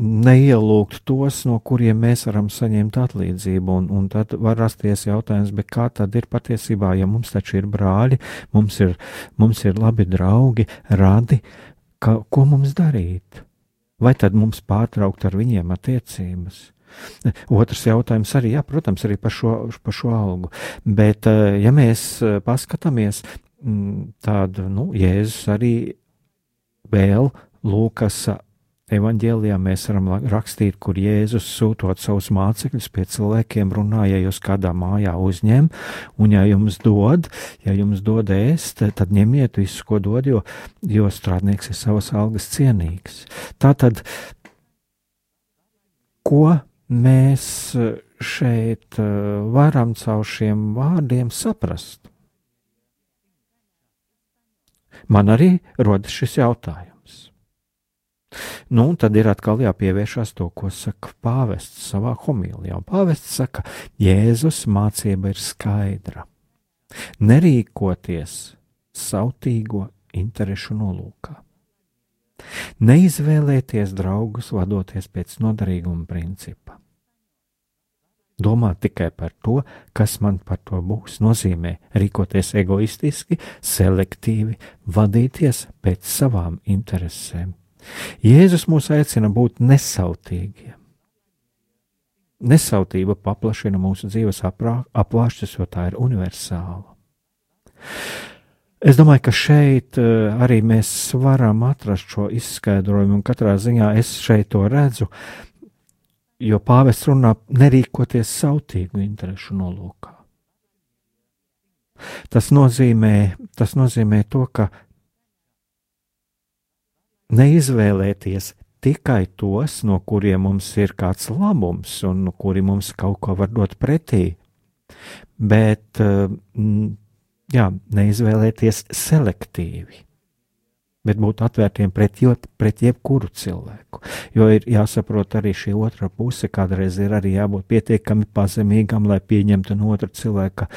neielūgt 0.00 1.02
tos, 1.06 1.42
no 1.48 1.58
kuriem 1.64 2.00
mēs 2.04 2.26
varam 2.28 2.48
saņemt 2.52 2.98
atlīdzību. 3.04 3.78
Un, 3.78 3.88
un 3.94 4.08
tad 4.12 4.34
var 4.40 4.58
rasties 4.58 5.06
jautājums, 5.06 5.54
kā 5.70 5.88
tad 5.94 6.14
ir 6.18 6.28
patiesībā, 6.30 6.94
ja 6.98 7.08
mums 7.10 7.34
taču 7.34 7.58
ir 7.60 7.70
brāļi, 7.70 8.18
mums 8.56 8.80
ir, 8.82 8.96
mums 9.40 9.64
ir 9.64 9.78
labi 9.80 10.06
draugi, 10.10 10.66
radi, 10.90 11.40
ka, 12.02 12.20
ko 12.28 12.46
mums 12.50 12.74
darīt? 12.76 13.44
Vai 14.02 14.14
tad 14.18 14.34
mums 14.36 14.60
pārtraukt 14.66 15.24
ar 15.28 15.36
viņiem 15.38 15.70
attiecības? 15.74 16.60
Otrs 17.62 17.86
jautājums 17.88 18.34
arī, 18.38 18.54
jā, 18.54 18.62
protams, 18.66 19.04
arī 19.06 19.16
par 19.20 19.34
šo, 19.34 19.54
par 19.82 19.96
šo 19.96 20.12
algu. 20.14 20.50
Bet, 20.84 21.26
eh, 21.30 21.60
ja 21.64 21.72
mēs 21.74 22.22
eh, 22.22 22.38
paskatāmies 22.44 23.22
mm, 23.62 24.14
tādu, 24.24 24.68
nu, 24.70 24.90
Jēzus 24.98 25.48
arī 25.54 25.74
vēl 26.92 27.30
Lūkas 27.64 28.26
Evanģēlijā 28.96 29.56
mēs 29.60 29.86
varam 29.90 30.10
rakstīt, 30.30 30.78
kur 30.82 30.98
Jēzus 30.98 31.46
sūtot 31.56 32.00
savus 32.02 32.30
mācekļus 32.34 32.88
pie 32.94 33.04
cilvēkiem, 33.10 33.72
runāja, 33.74 34.16
ja 34.16 34.28
jūs 34.28 34.40
kādā 34.44 34.72
mājā 34.76 35.14
uzņem, 35.20 35.68
un 36.20 36.36
ja 36.36 36.44
jums 36.48 36.78
dod, 36.84 37.28
ja 37.66 37.74
jums 37.76 38.04
dod 38.06 38.32
ēst, 38.34 38.84
tad 38.96 39.12
ņemiet 39.14 39.60
visu, 39.60 39.84
ko 39.88 40.00
dod, 40.02 40.30
jo, 40.30 40.44
jo 40.86 41.10
strādnieks 41.10 41.72
ir 41.72 41.78
savas 41.78 42.12
algas 42.14 42.48
cienīgs. 42.54 43.24
Tātad, 43.62 44.04
ko 46.24 46.60
mēs 46.88 47.44
šeit 48.24 48.98
eh, 49.02 49.12
varam 49.54 49.94
caur 49.98 50.24
šiem 50.24 50.72
vārdiem 50.78 51.30
saprast? 51.34 52.08
Man 55.08 55.28
arī 55.28 55.58
rodas 55.76 56.14
šis 56.14 56.38
jautājums. 56.40 56.93
Nu, 58.68 58.88
un 58.88 58.96
tad 58.98 59.16
ir 59.16 59.28
atkal 59.30 59.62
jāpievēršas 59.62 60.34
to, 60.38 60.48
ko 60.50 60.70
saka 60.72 61.12
pāvests 61.24 61.88
savā 61.92 62.14
homilijā. 62.26 62.78
Un 62.78 62.86
pāvests 62.86 63.36
saka, 63.40 63.64
Jēzus 64.00 64.64
mācība 64.70 65.32
ir 65.34 65.40
skaidra. 65.40 66.26
Nerīkoties 67.22 68.54
sautīgo 68.94 69.88
interešu 70.14 70.76
nolūkā. 70.78 71.40
Neizvēlēties 72.84 73.94
draugus 73.96 74.50
vadoties 74.54 75.08
pēc 75.08 75.38
noderīguma 75.42 76.06
principa. 76.10 76.78
Domāt 78.34 78.80
tikai 78.82 79.12
par 79.14 79.30
to, 79.46 79.60
kas 79.94 80.18
man 80.20 80.40
par 80.42 80.58
to 80.66 80.80
būs, 80.82 81.20
nozīmē 81.22 81.76
rīkoties 81.94 82.56
egoistiski, 82.58 83.38
selektīvi, 83.62 84.58
vadīties 84.90 85.68
pēc 85.84 86.08
savām 86.16 86.58
interesēm 86.66 87.54
Jēzus 88.24 88.66
mūs 88.70 88.90
aicina 88.94 89.30
būt 89.32 89.60
nesautīgiem. 89.64 90.78
Nesautība 92.44 93.16
paplašina 93.16 93.78
mūsu 93.80 94.10
dzīves 94.10 94.42
apvāršus, 94.44 95.56
jo 95.56 95.66
tā 95.70 95.88
ir 95.90 95.96
universāla. 96.00 96.84
Es 98.84 98.98
domāju, 98.98 99.22
ka 99.24 99.32
šeit 99.32 99.96
eh, 99.96 100.34
arī 100.44 100.58
mēs 100.60 100.88
varam 101.16 101.62
atrast 101.64 102.10
šo 102.12 102.26
izskaidrojumu, 102.28 103.16
un 103.16 103.22
katrā 103.24 103.54
ziņā 103.56 103.94
es 103.96 104.10
šeit 104.20 104.50
to 104.52 104.66
redzu, 104.68 105.08
jo 106.44 106.60
pāvests 106.60 107.08
runā 107.08 107.32
nerīkoties 107.48 108.34
sautīgu 108.42 109.00
interešu 109.00 109.56
nolūkā. 109.56 110.12
Tas 112.28 112.50
nozīmē, 112.52 113.14
tas 113.56 113.72
nozīmē 113.78 114.24
to, 114.28 114.44
ka 114.52 114.68
neizvēlēties 117.32 118.52
tikai 118.84 119.24
tos, 119.40 119.80
no 119.86 120.00
kuriem 120.04 120.44
mums 120.44 120.68
ir 120.76 120.92
kāds 120.98 121.30
labums 121.32 122.02
un 122.04 122.26
kuri 122.36 122.62
mums 122.64 122.92
kaut 122.96 123.20
ko 123.24 123.36
var 123.38 123.52
dot 123.52 123.78
pretī, 123.80 124.34
bet 125.38 126.02
eh, 126.04 126.26
jā, 127.54 127.68
neizvēlēties 127.96 128.84
selektīvi. 128.92 130.02
Bet 131.04 131.18
būt 131.20 131.42
atvērtiem 131.44 131.90
pret, 131.92 132.22
jo, 132.24 132.30
pret 132.56 132.78
jebkuru 132.80 133.28
cilvēku. 133.28 134.00
Jo 134.32 134.46
ir 134.48 134.64
jāsaprot 134.72 135.34
arī 135.36 135.50
šī 135.52 135.74
otra 135.76 136.08
puse, 136.08 136.48
kādreiz 136.48 136.96
ir 136.96 137.12
arī 137.12 137.34
jābūt 137.34 137.66
pietiekami 137.68 138.24
pazemīgam, 138.32 139.04
lai 139.10 139.18
pieņemtu 139.20 139.76
no 139.76 139.92
otra 139.92 140.08
cilvēka, 140.08 140.70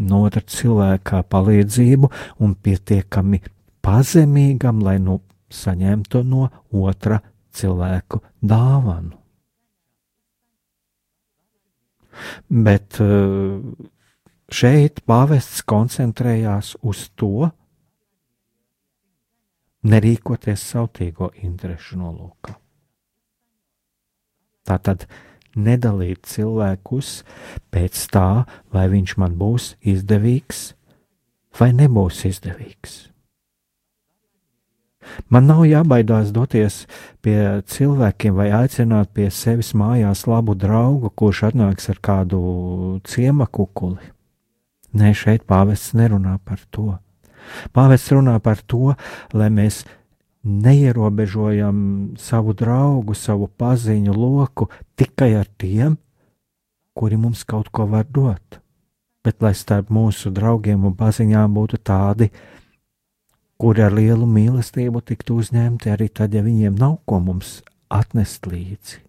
no 0.00 0.22
otra 0.24 0.40
cilvēka 0.40 1.20
palīdzību, 1.28 2.08
un 2.40 2.56
pietiekami 2.56 3.42
pazemīgam, 3.84 4.80
lai 4.80 4.96
nu 4.96 5.18
saņemtu 5.52 6.22
no 6.26 6.48
otra 6.72 7.20
cilvēku 7.56 8.20
dāvanu. 8.42 9.14
Bet 12.48 12.98
eh, 13.04 13.60
šeit 14.48 15.02
pāvests 15.08 15.62
koncentrējās 15.68 16.74
uz 16.82 17.08
to, 17.14 17.50
nerīkoties 19.86 20.64
sautīgo 20.72 21.30
interešu 21.44 22.00
nolūkā. 22.00 22.56
Tātad 24.66 25.04
nedalīt 25.54 26.26
cilvēkus 26.26 27.20
pēc 27.70 28.00
tā, 28.12 28.30
vai 28.74 28.88
viņš 28.90 29.14
man 29.20 29.36
būs 29.38 29.74
izdevīgs 29.86 30.72
vai 31.60 31.72
nebūs 31.76 32.24
izdevīgs. 32.28 32.96
Man 35.30 35.48
nav 35.50 35.64
jābaidās 35.66 36.32
doties 36.34 36.84
pie 37.24 37.62
cilvēkiem 37.66 38.34
vai 38.36 38.50
aicināt 38.54 39.12
pie 39.16 39.30
sevis 39.30 39.72
mājās 39.74 40.26
labu 40.30 40.54
draugu, 40.58 41.10
kurš 41.10 41.46
atnāks 41.50 41.90
ar 41.92 42.00
kādu 42.02 42.40
ciema 43.06 43.46
kukuli. 43.46 44.12
Nē, 44.96 45.12
šeit 45.12 45.44
pāvests 45.48 45.94
nerunā 45.96 46.38
par 46.44 46.62
to. 46.70 46.96
Pāvests 47.74 48.12
runā 48.14 48.38
par 48.42 48.62
to, 48.66 48.94
lai 49.36 49.50
mēs 49.52 49.84
neierobežojam 50.46 51.78
savu 52.18 52.54
draugu, 52.54 53.14
savu 53.14 53.48
paziņu 53.58 54.14
loku 54.14 54.68
tikai 54.96 55.34
ar 55.40 55.48
tiem, 55.58 55.96
kuri 56.96 57.18
mums 57.20 57.42
kaut 57.44 57.68
ko 57.74 57.86
var 57.90 58.06
dot, 58.08 58.60
bet 59.26 59.42
lai 59.42 59.52
starp 59.58 59.90
mūsu 59.92 60.30
draugiem 60.32 60.86
un 60.86 60.94
paziņām 60.96 61.56
būtu 61.58 61.82
tādi, 61.82 62.30
kuri 63.60 63.84
ar 63.86 63.94
lielu 63.96 64.26
mīlestību 64.28 65.02
tiktu 65.06 65.38
uzņemti 65.40 65.90
arī 65.92 66.08
tad, 66.12 66.34
ja 66.36 66.44
viņiem 66.44 66.76
nav 66.78 66.98
ko 67.08 67.20
mums 67.24 67.60
atnest 67.92 68.48
līdzi. 68.50 69.00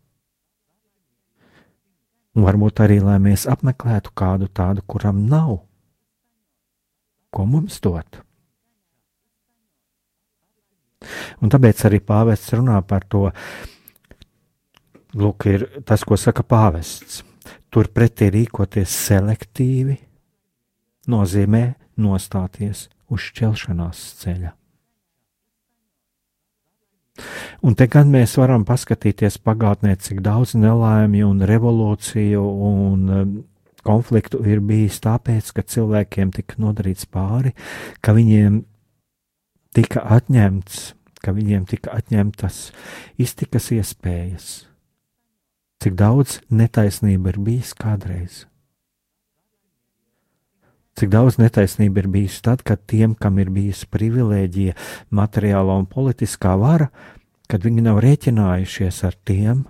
Un 2.37 2.45
varbūt 2.45 2.83
arī, 2.85 2.99
lai 3.01 3.17
mēs 3.19 3.47
apmeklētu 3.49 4.13
kādu 4.15 4.47
tādu, 4.53 4.83
kuram 4.85 5.23
nav 5.29 5.57
ko 7.33 7.47
mums 7.49 7.79
dot. 7.81 8.21
Un 11.41 11.51
tāpēc 11.53 11.81
arī 11.89 11.99
pāvests 12.01 12.53
runā 12.57 12.77
par 12.85 13.05
to, 13.09 13.27
lūk, 15.17 15.47
ir 15.49 15.65
tas, 15.85 16.05
ko 16.05 16.17
saka 16.17 16.45
pāvests. 16.45 17.23
Turpretī 17.73 18.29
rīkoties 18.33 18.93
selektīvi 19.07 19.97
nozīmē 21.11 21.63
nostāties 21.99 22.87
uz 23.11 23.27
šķelšanās 23.29 24.05
ceļa. 24.21 24.53
Un 27.65 27.73
te 27.73 27.87
gan 27.89 28.11
mēs 28.13 28.35
varam 28.37 28.65
paskatīties 28.67 29.39
pagātnē, 29.41 29.95
cik 29.97 30.21
daudz 30.25 30.53
nelaimju 30.59 31.29
un 31.31 31.45
revolūciju 31.49 32.43
un 32.69 33.07
um, 33.09 33.31
konfliktu 33.87 34.43
ir 34.45 34.61
bijis 34.61 34.99
tāpēc, 35.03 35.49
ka 35.55 35.65
cilvēkiem 35.65 36.33
tika 36.35 36.59
nodarīts 36.61 37.07
pāri, 37.09 37.55
ka 38.03 38.13
viņiem 38.17 38.61
tika 39.77 40.03
atņemts, 40.17 40.83
ka 41.23 41.33
viņiem 41.33 41.65
tika 41.69 41.95
atņemtas 41.97 42.67
iztikas 43.21 43.71
iespējas. 43.73 44.51
Cik 45.81 45.97
daudz 45.97 46.39
netaisnība 46.49 47.33
ir 47.33 47.41
bijis 47.49 47.73
kādreiz. 47.77 48.45
Cik 50.97 51.11
daudz 51.13 51.35
netaisnība 51.37 52.01
ir 52.01 52.07
bijusi 52.09 52.39
tad, 52.41 52.63
kad 52.65 52.81
tiem, 52.89 53.13
kam 53.13 53.37
ir 53.37 53.51
bijusi 53.53 53.85
privilēģija, 53.93 54.73
materiālā 55.13 55.75
un 55.77 55.85
politiskā 55.85 56.55
vara, 56.57 56.87
kad 57.45 57.61
viņi 57.61 57.83
nav 57.85 57.99
rēķinājušies 58.01 59.03
ar 59.05 59.17
tiem, 59.29 59.61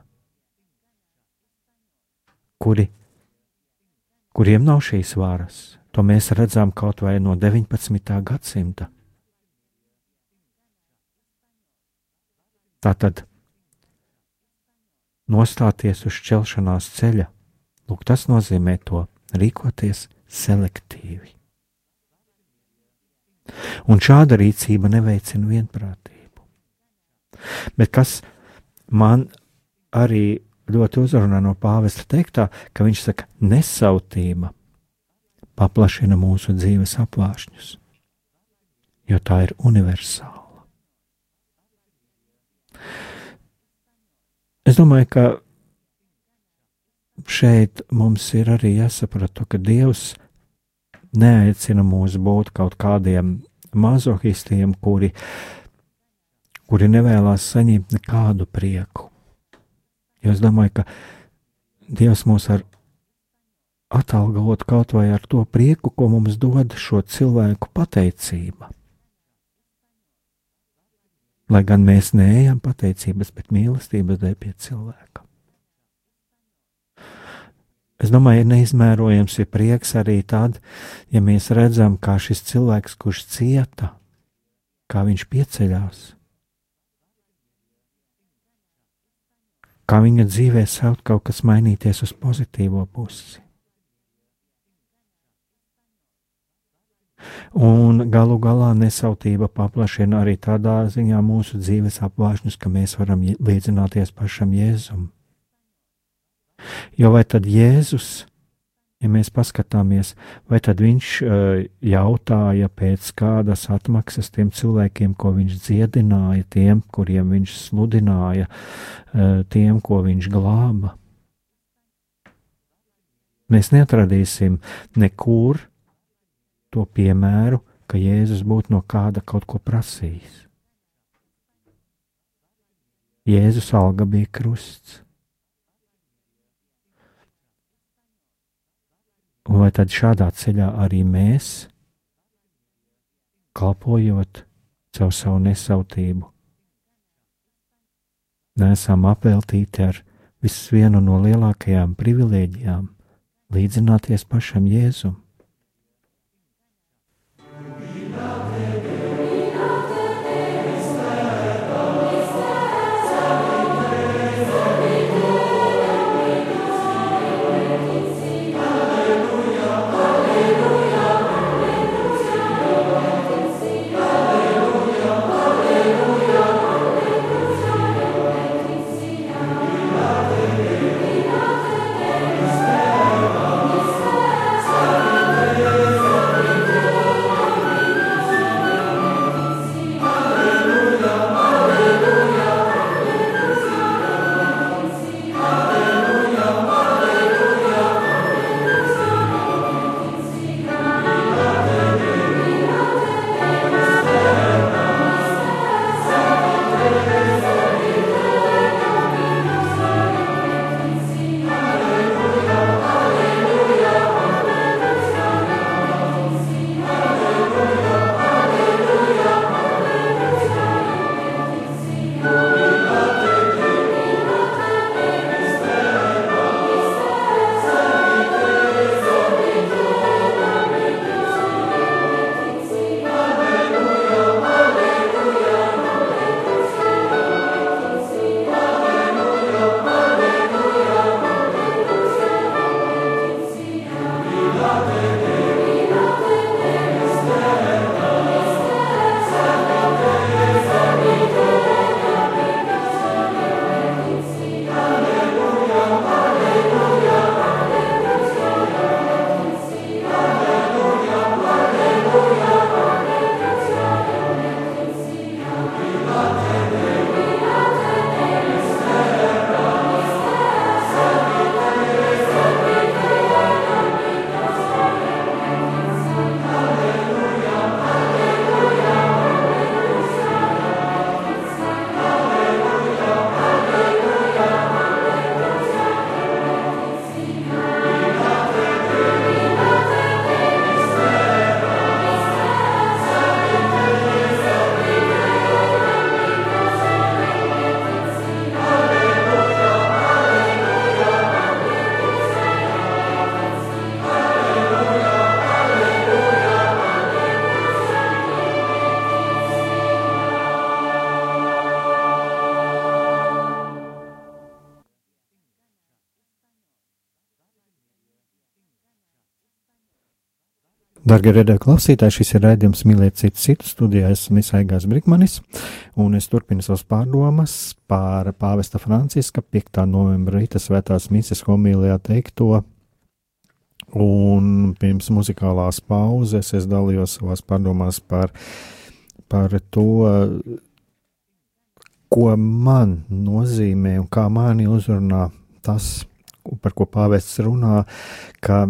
kuri, 2.63 2.87
kuriem 4.31 4.63
nav 4.63 4.79
šīs 4.87 5.17
varas. 5.19 5.59
To 5.91 6.05
mēs 6.05 6.31
redzam 6.37 6.71
kaut 6.71 7.03
vai 7.03 7.17
no 7.19 7.35
19. 7.35 8.23
gadsimta. 8.23 8.87
Tātad 12.79 13.25
nostāties 15.27 16.07
uz 16.07 16.21
šķelšanās 16.21 16.93
ceļa, 17.01 17.27
lūk, 17.89 18.05
tas 18.07 18.29
nozīmē 18.31 18.77
to 18.87 19.09
rīkoties 19.35 20.07
selektīvi. 20.27 21.33
Un 23.87 24.01
šāda 24.03 24.37
rīcība 24.39 24.91
neveicina 24.91 25.47
vienprātību. 25.47 26.43
Bet 27.79 27.93
kas 27.95 28.19
man 28.91 29.27
arī 29.95 30.39
ļoti 30.67 31.03
uzrunā 31.05 31.39
no 31.43 31.53
pāvesta 31.55 32.03
teiktā, 32.11 32.49
ka 32.73 32.87
viņš 32.87 33.03
saka, 33.05 33.27
nesautība 33.39 34.51
paplašina 35.57 36.17
mūsu 36.19 36.53
dzīves 36.57 36.97
apvāršņus, 37.01 37.69
jo 39.09 39.19
tā 39.23 39.41
ir 39.47 39.55
universāla. 39.57 40.43
Es 44.67 44.75
domāju, 44.75 45.07
ka 45.07 45.23
šeit 47.25 47.81
mums 47.91 48.29
ir 48.37 48.51
arī 48.53 48.75
jāsaprot, 48.77 49.41
ka 49.49 49.57
Dievs 49.57 50.13
neaicina 51.17 51.85
mūs 51.85 52.17
būt 52.21 52.51
kaut 52.53 52.77
kādiem 52.77 53.39
mazohistiem, 53.73 54.75
kuri, 54.81 55.11
kuri 56.69 56.89
nevēlas 56.91 57.45
saņemt 57.53 57.97
nekādu 57.97 58.45
prieku. 58.45 59.09
Jo 60.23 60.33
es 60.35 60.41
domāju, 60.43 60.81
ka 60.81 60.87
Dievs 61.87 62.25
mūs 62.27 62.49
var 62.51 62.65
atalgot 63.89 64.65
kaut 64.67 64.93
vai 64.93 65.09
ar 65.15 65.23
to 65.23 65.45
prieku, 65.45 65.89
ko 65.89 66.09
mums 66.11 66.35
dod 66.39 66.75
šo 66.75 67.01
cilvēku 67.01 67.71
pateicība. 67.73 68.71
Lai 71.47 71.63
gan 71.63 71.85
mēs 71.87 72.11
neejam 72.11 72.59
pateicības, 72.59 73.31
bet 73.31 73.53
mīlestības 73.55 74.19
dēļ 74.19 74.35
pie 74.35 74.51
cilvēka. 74.51 75.26
Es 77.97 78.11
domāju, 78.13 78.43
ir 78.43 78.49
neizmērojams 78.51 79.39
ir 79.41 79.47
prieks 79.49 79.95
arī 79.97 80.19
tad, 80.21 80.59
ja 81.09 81.21
mēs 81.23 81.49
redzam, 81.55 81.95
kā 81.97 82.19
šis 82.21 82.43
cilvēks, 82.45 82.93
kurš 83.01 83.23
cieta, 83.33 83.95
kā 84.91 85.01
viņš 85.07 85.25
pieceļās, 85.31 86.03
kā 89.89 90.03
viņa 90.05 90.27
dzīvē 90.29 90.63
sāk 90.69 91.01
kaut 91.09 91.25
kas 91.31 91.41
mainīties 91.47 92.03
uz 92.05 92.13
pozitīvo 92.13 92.85
pusi. 92.85 93.41
Un 97.57 98.11
galu 98.13 98.37
galā 98.37 98.75
nesautība 98.77 99.49
paplašina 99.49 100.21
arī 100.21 100.37
tādā 100.37 100.83
ziņā 100.93 101.17
mūsu 101.25 101.57
dzīves 101.57 102.03
apvāršņus, 102.05 102.61
ka 102.61 102.69
mēs 102.69 102.93
varam 102.99 103.25
līdzināties 103.25 104.13
pašam 104.13 104.53
Jēzumam. 104.53 105.16
Jo 106.97 107.11
vai 107.13 107.23
tad 107.29 107.45
Jēzus, 107.45 108.25
ja 109.03 109.09
mēs 109.11 109.29
paskatāmies, 109.33 110.15
vai 110.49 110.59
tad 110.63 110.81
viņš 110.81 111.09
uh, 111.21 111.63
jautāja 111.85 112.69
pēc 112.73 113.11
kādas 113.17 113.67
atmaksas 113.73 114.31
tiem 114.33 114.49
cilvēkiem, 114.49 115.13
ko 115.13 115.35
viņš 115.37 115.59
dziedināja, 115.67 116.47
tiem, 116.53 116.81
kuriem 116.93 117.35
viņš 117.35 117.57
sludināja, 117.67 118.49
uh, 118.49 119.43
tiem, 119.53 119.77
ko 119.81 120.01
viņš 120.07 120.31
glāba? 120.33 120.95
Mēs 123.47 123.71
neatradīsim 123.71 124.57
nekur 124.99 125.61
to 126.73 126.83
piemēru, 126.83 127.61
ka 127.87 127.99
Jēzus 128.01 128.43
būtu 128.43 128.73
no 128.75 128.81
kāda 128.83 129.23
kaut 129.23 129.47
ko 129.47 129.61
prasījis. 129.63 130.43
Jēzus 133.27 133.73
alga 133.75 134.07
bija 134.07 134.27
krusts. 134.31 135.01
Vai 139.59 139.69
tad 139.75 139.91
šādā 139.93 140.29
ceļā 140.33 140.69
arī 140.83 141.03
mēs, 141.07 141.67
kalpojot 143.57 144.43
caur 144.95 145.13
savu 145.13 145.41
nesautību, 145.45 146.25
nesam 148.61 149.05
apveltīti 149.09 149.85
ar 149.89 150.01
visvienu 150.43 151.01
no 151.03 151.19
lielākajām 151.21 151.93
privilēģijām, 151.99 152.89
līdzināties 153.53 154.25
pašam 154.29 154.67
Jēzumam? 154.69 155.26
Darbie 321.07 321.31
redzētāji, 321.31 321.61
klausītāji, 321.63 322.13
šis 322.17 322.33
ir 322.35 322.41
raidījums 322.43 322.81
Mīlēt 322.83 323.15
citu 323.15 323.39
citu 323.39 323.67
studijā. 323.69 324.09
Esmu 324.11 324.41
Aigās 324.57 324.83
Brīsmanis, 324.91 325.37
un 325.95 326.17
es 326.17 326.25
turpinu 326.27 326.65
savas 326.65 326.81
pārdomas 326.83 327.53
par 327.87 328.27
pāvesta 328.35 328.81
Franciska 328.81 329.39
5. 329.39 329.85
novembra 329.87 330.41
rīta 330.41 330.59
svētās 330.59 331.05
misijas 331.13 331.45
homīlijā 331.47 331.95
teikto. 332.09 332.59
Un 333.95 334.73
pirms 334.81 335.07
muzikālās 335.15 335.79
pauzes 335.79 336.51
es 336.57 336.67
dalījos 336.67 337.15
savās 337.21 337.45
pārdomās 337.45 338.01
par, 338.03 338.33
par 339.31 339.55
to, 339.71 339.87
ko 342.11 342.25
man 342.35 342.97
nozīmē 343.07 343.95
un 344.01 344.11
kā 344.11 344.27
mani 344.27 344.67
uzrunā 344.67 345.29
tas, 345.63 346.03
par 346.59 346.75
ko 346.75 346.89
pāvests 346.97 347.39
runā, 347.47 347.85
ka 348.43 348.65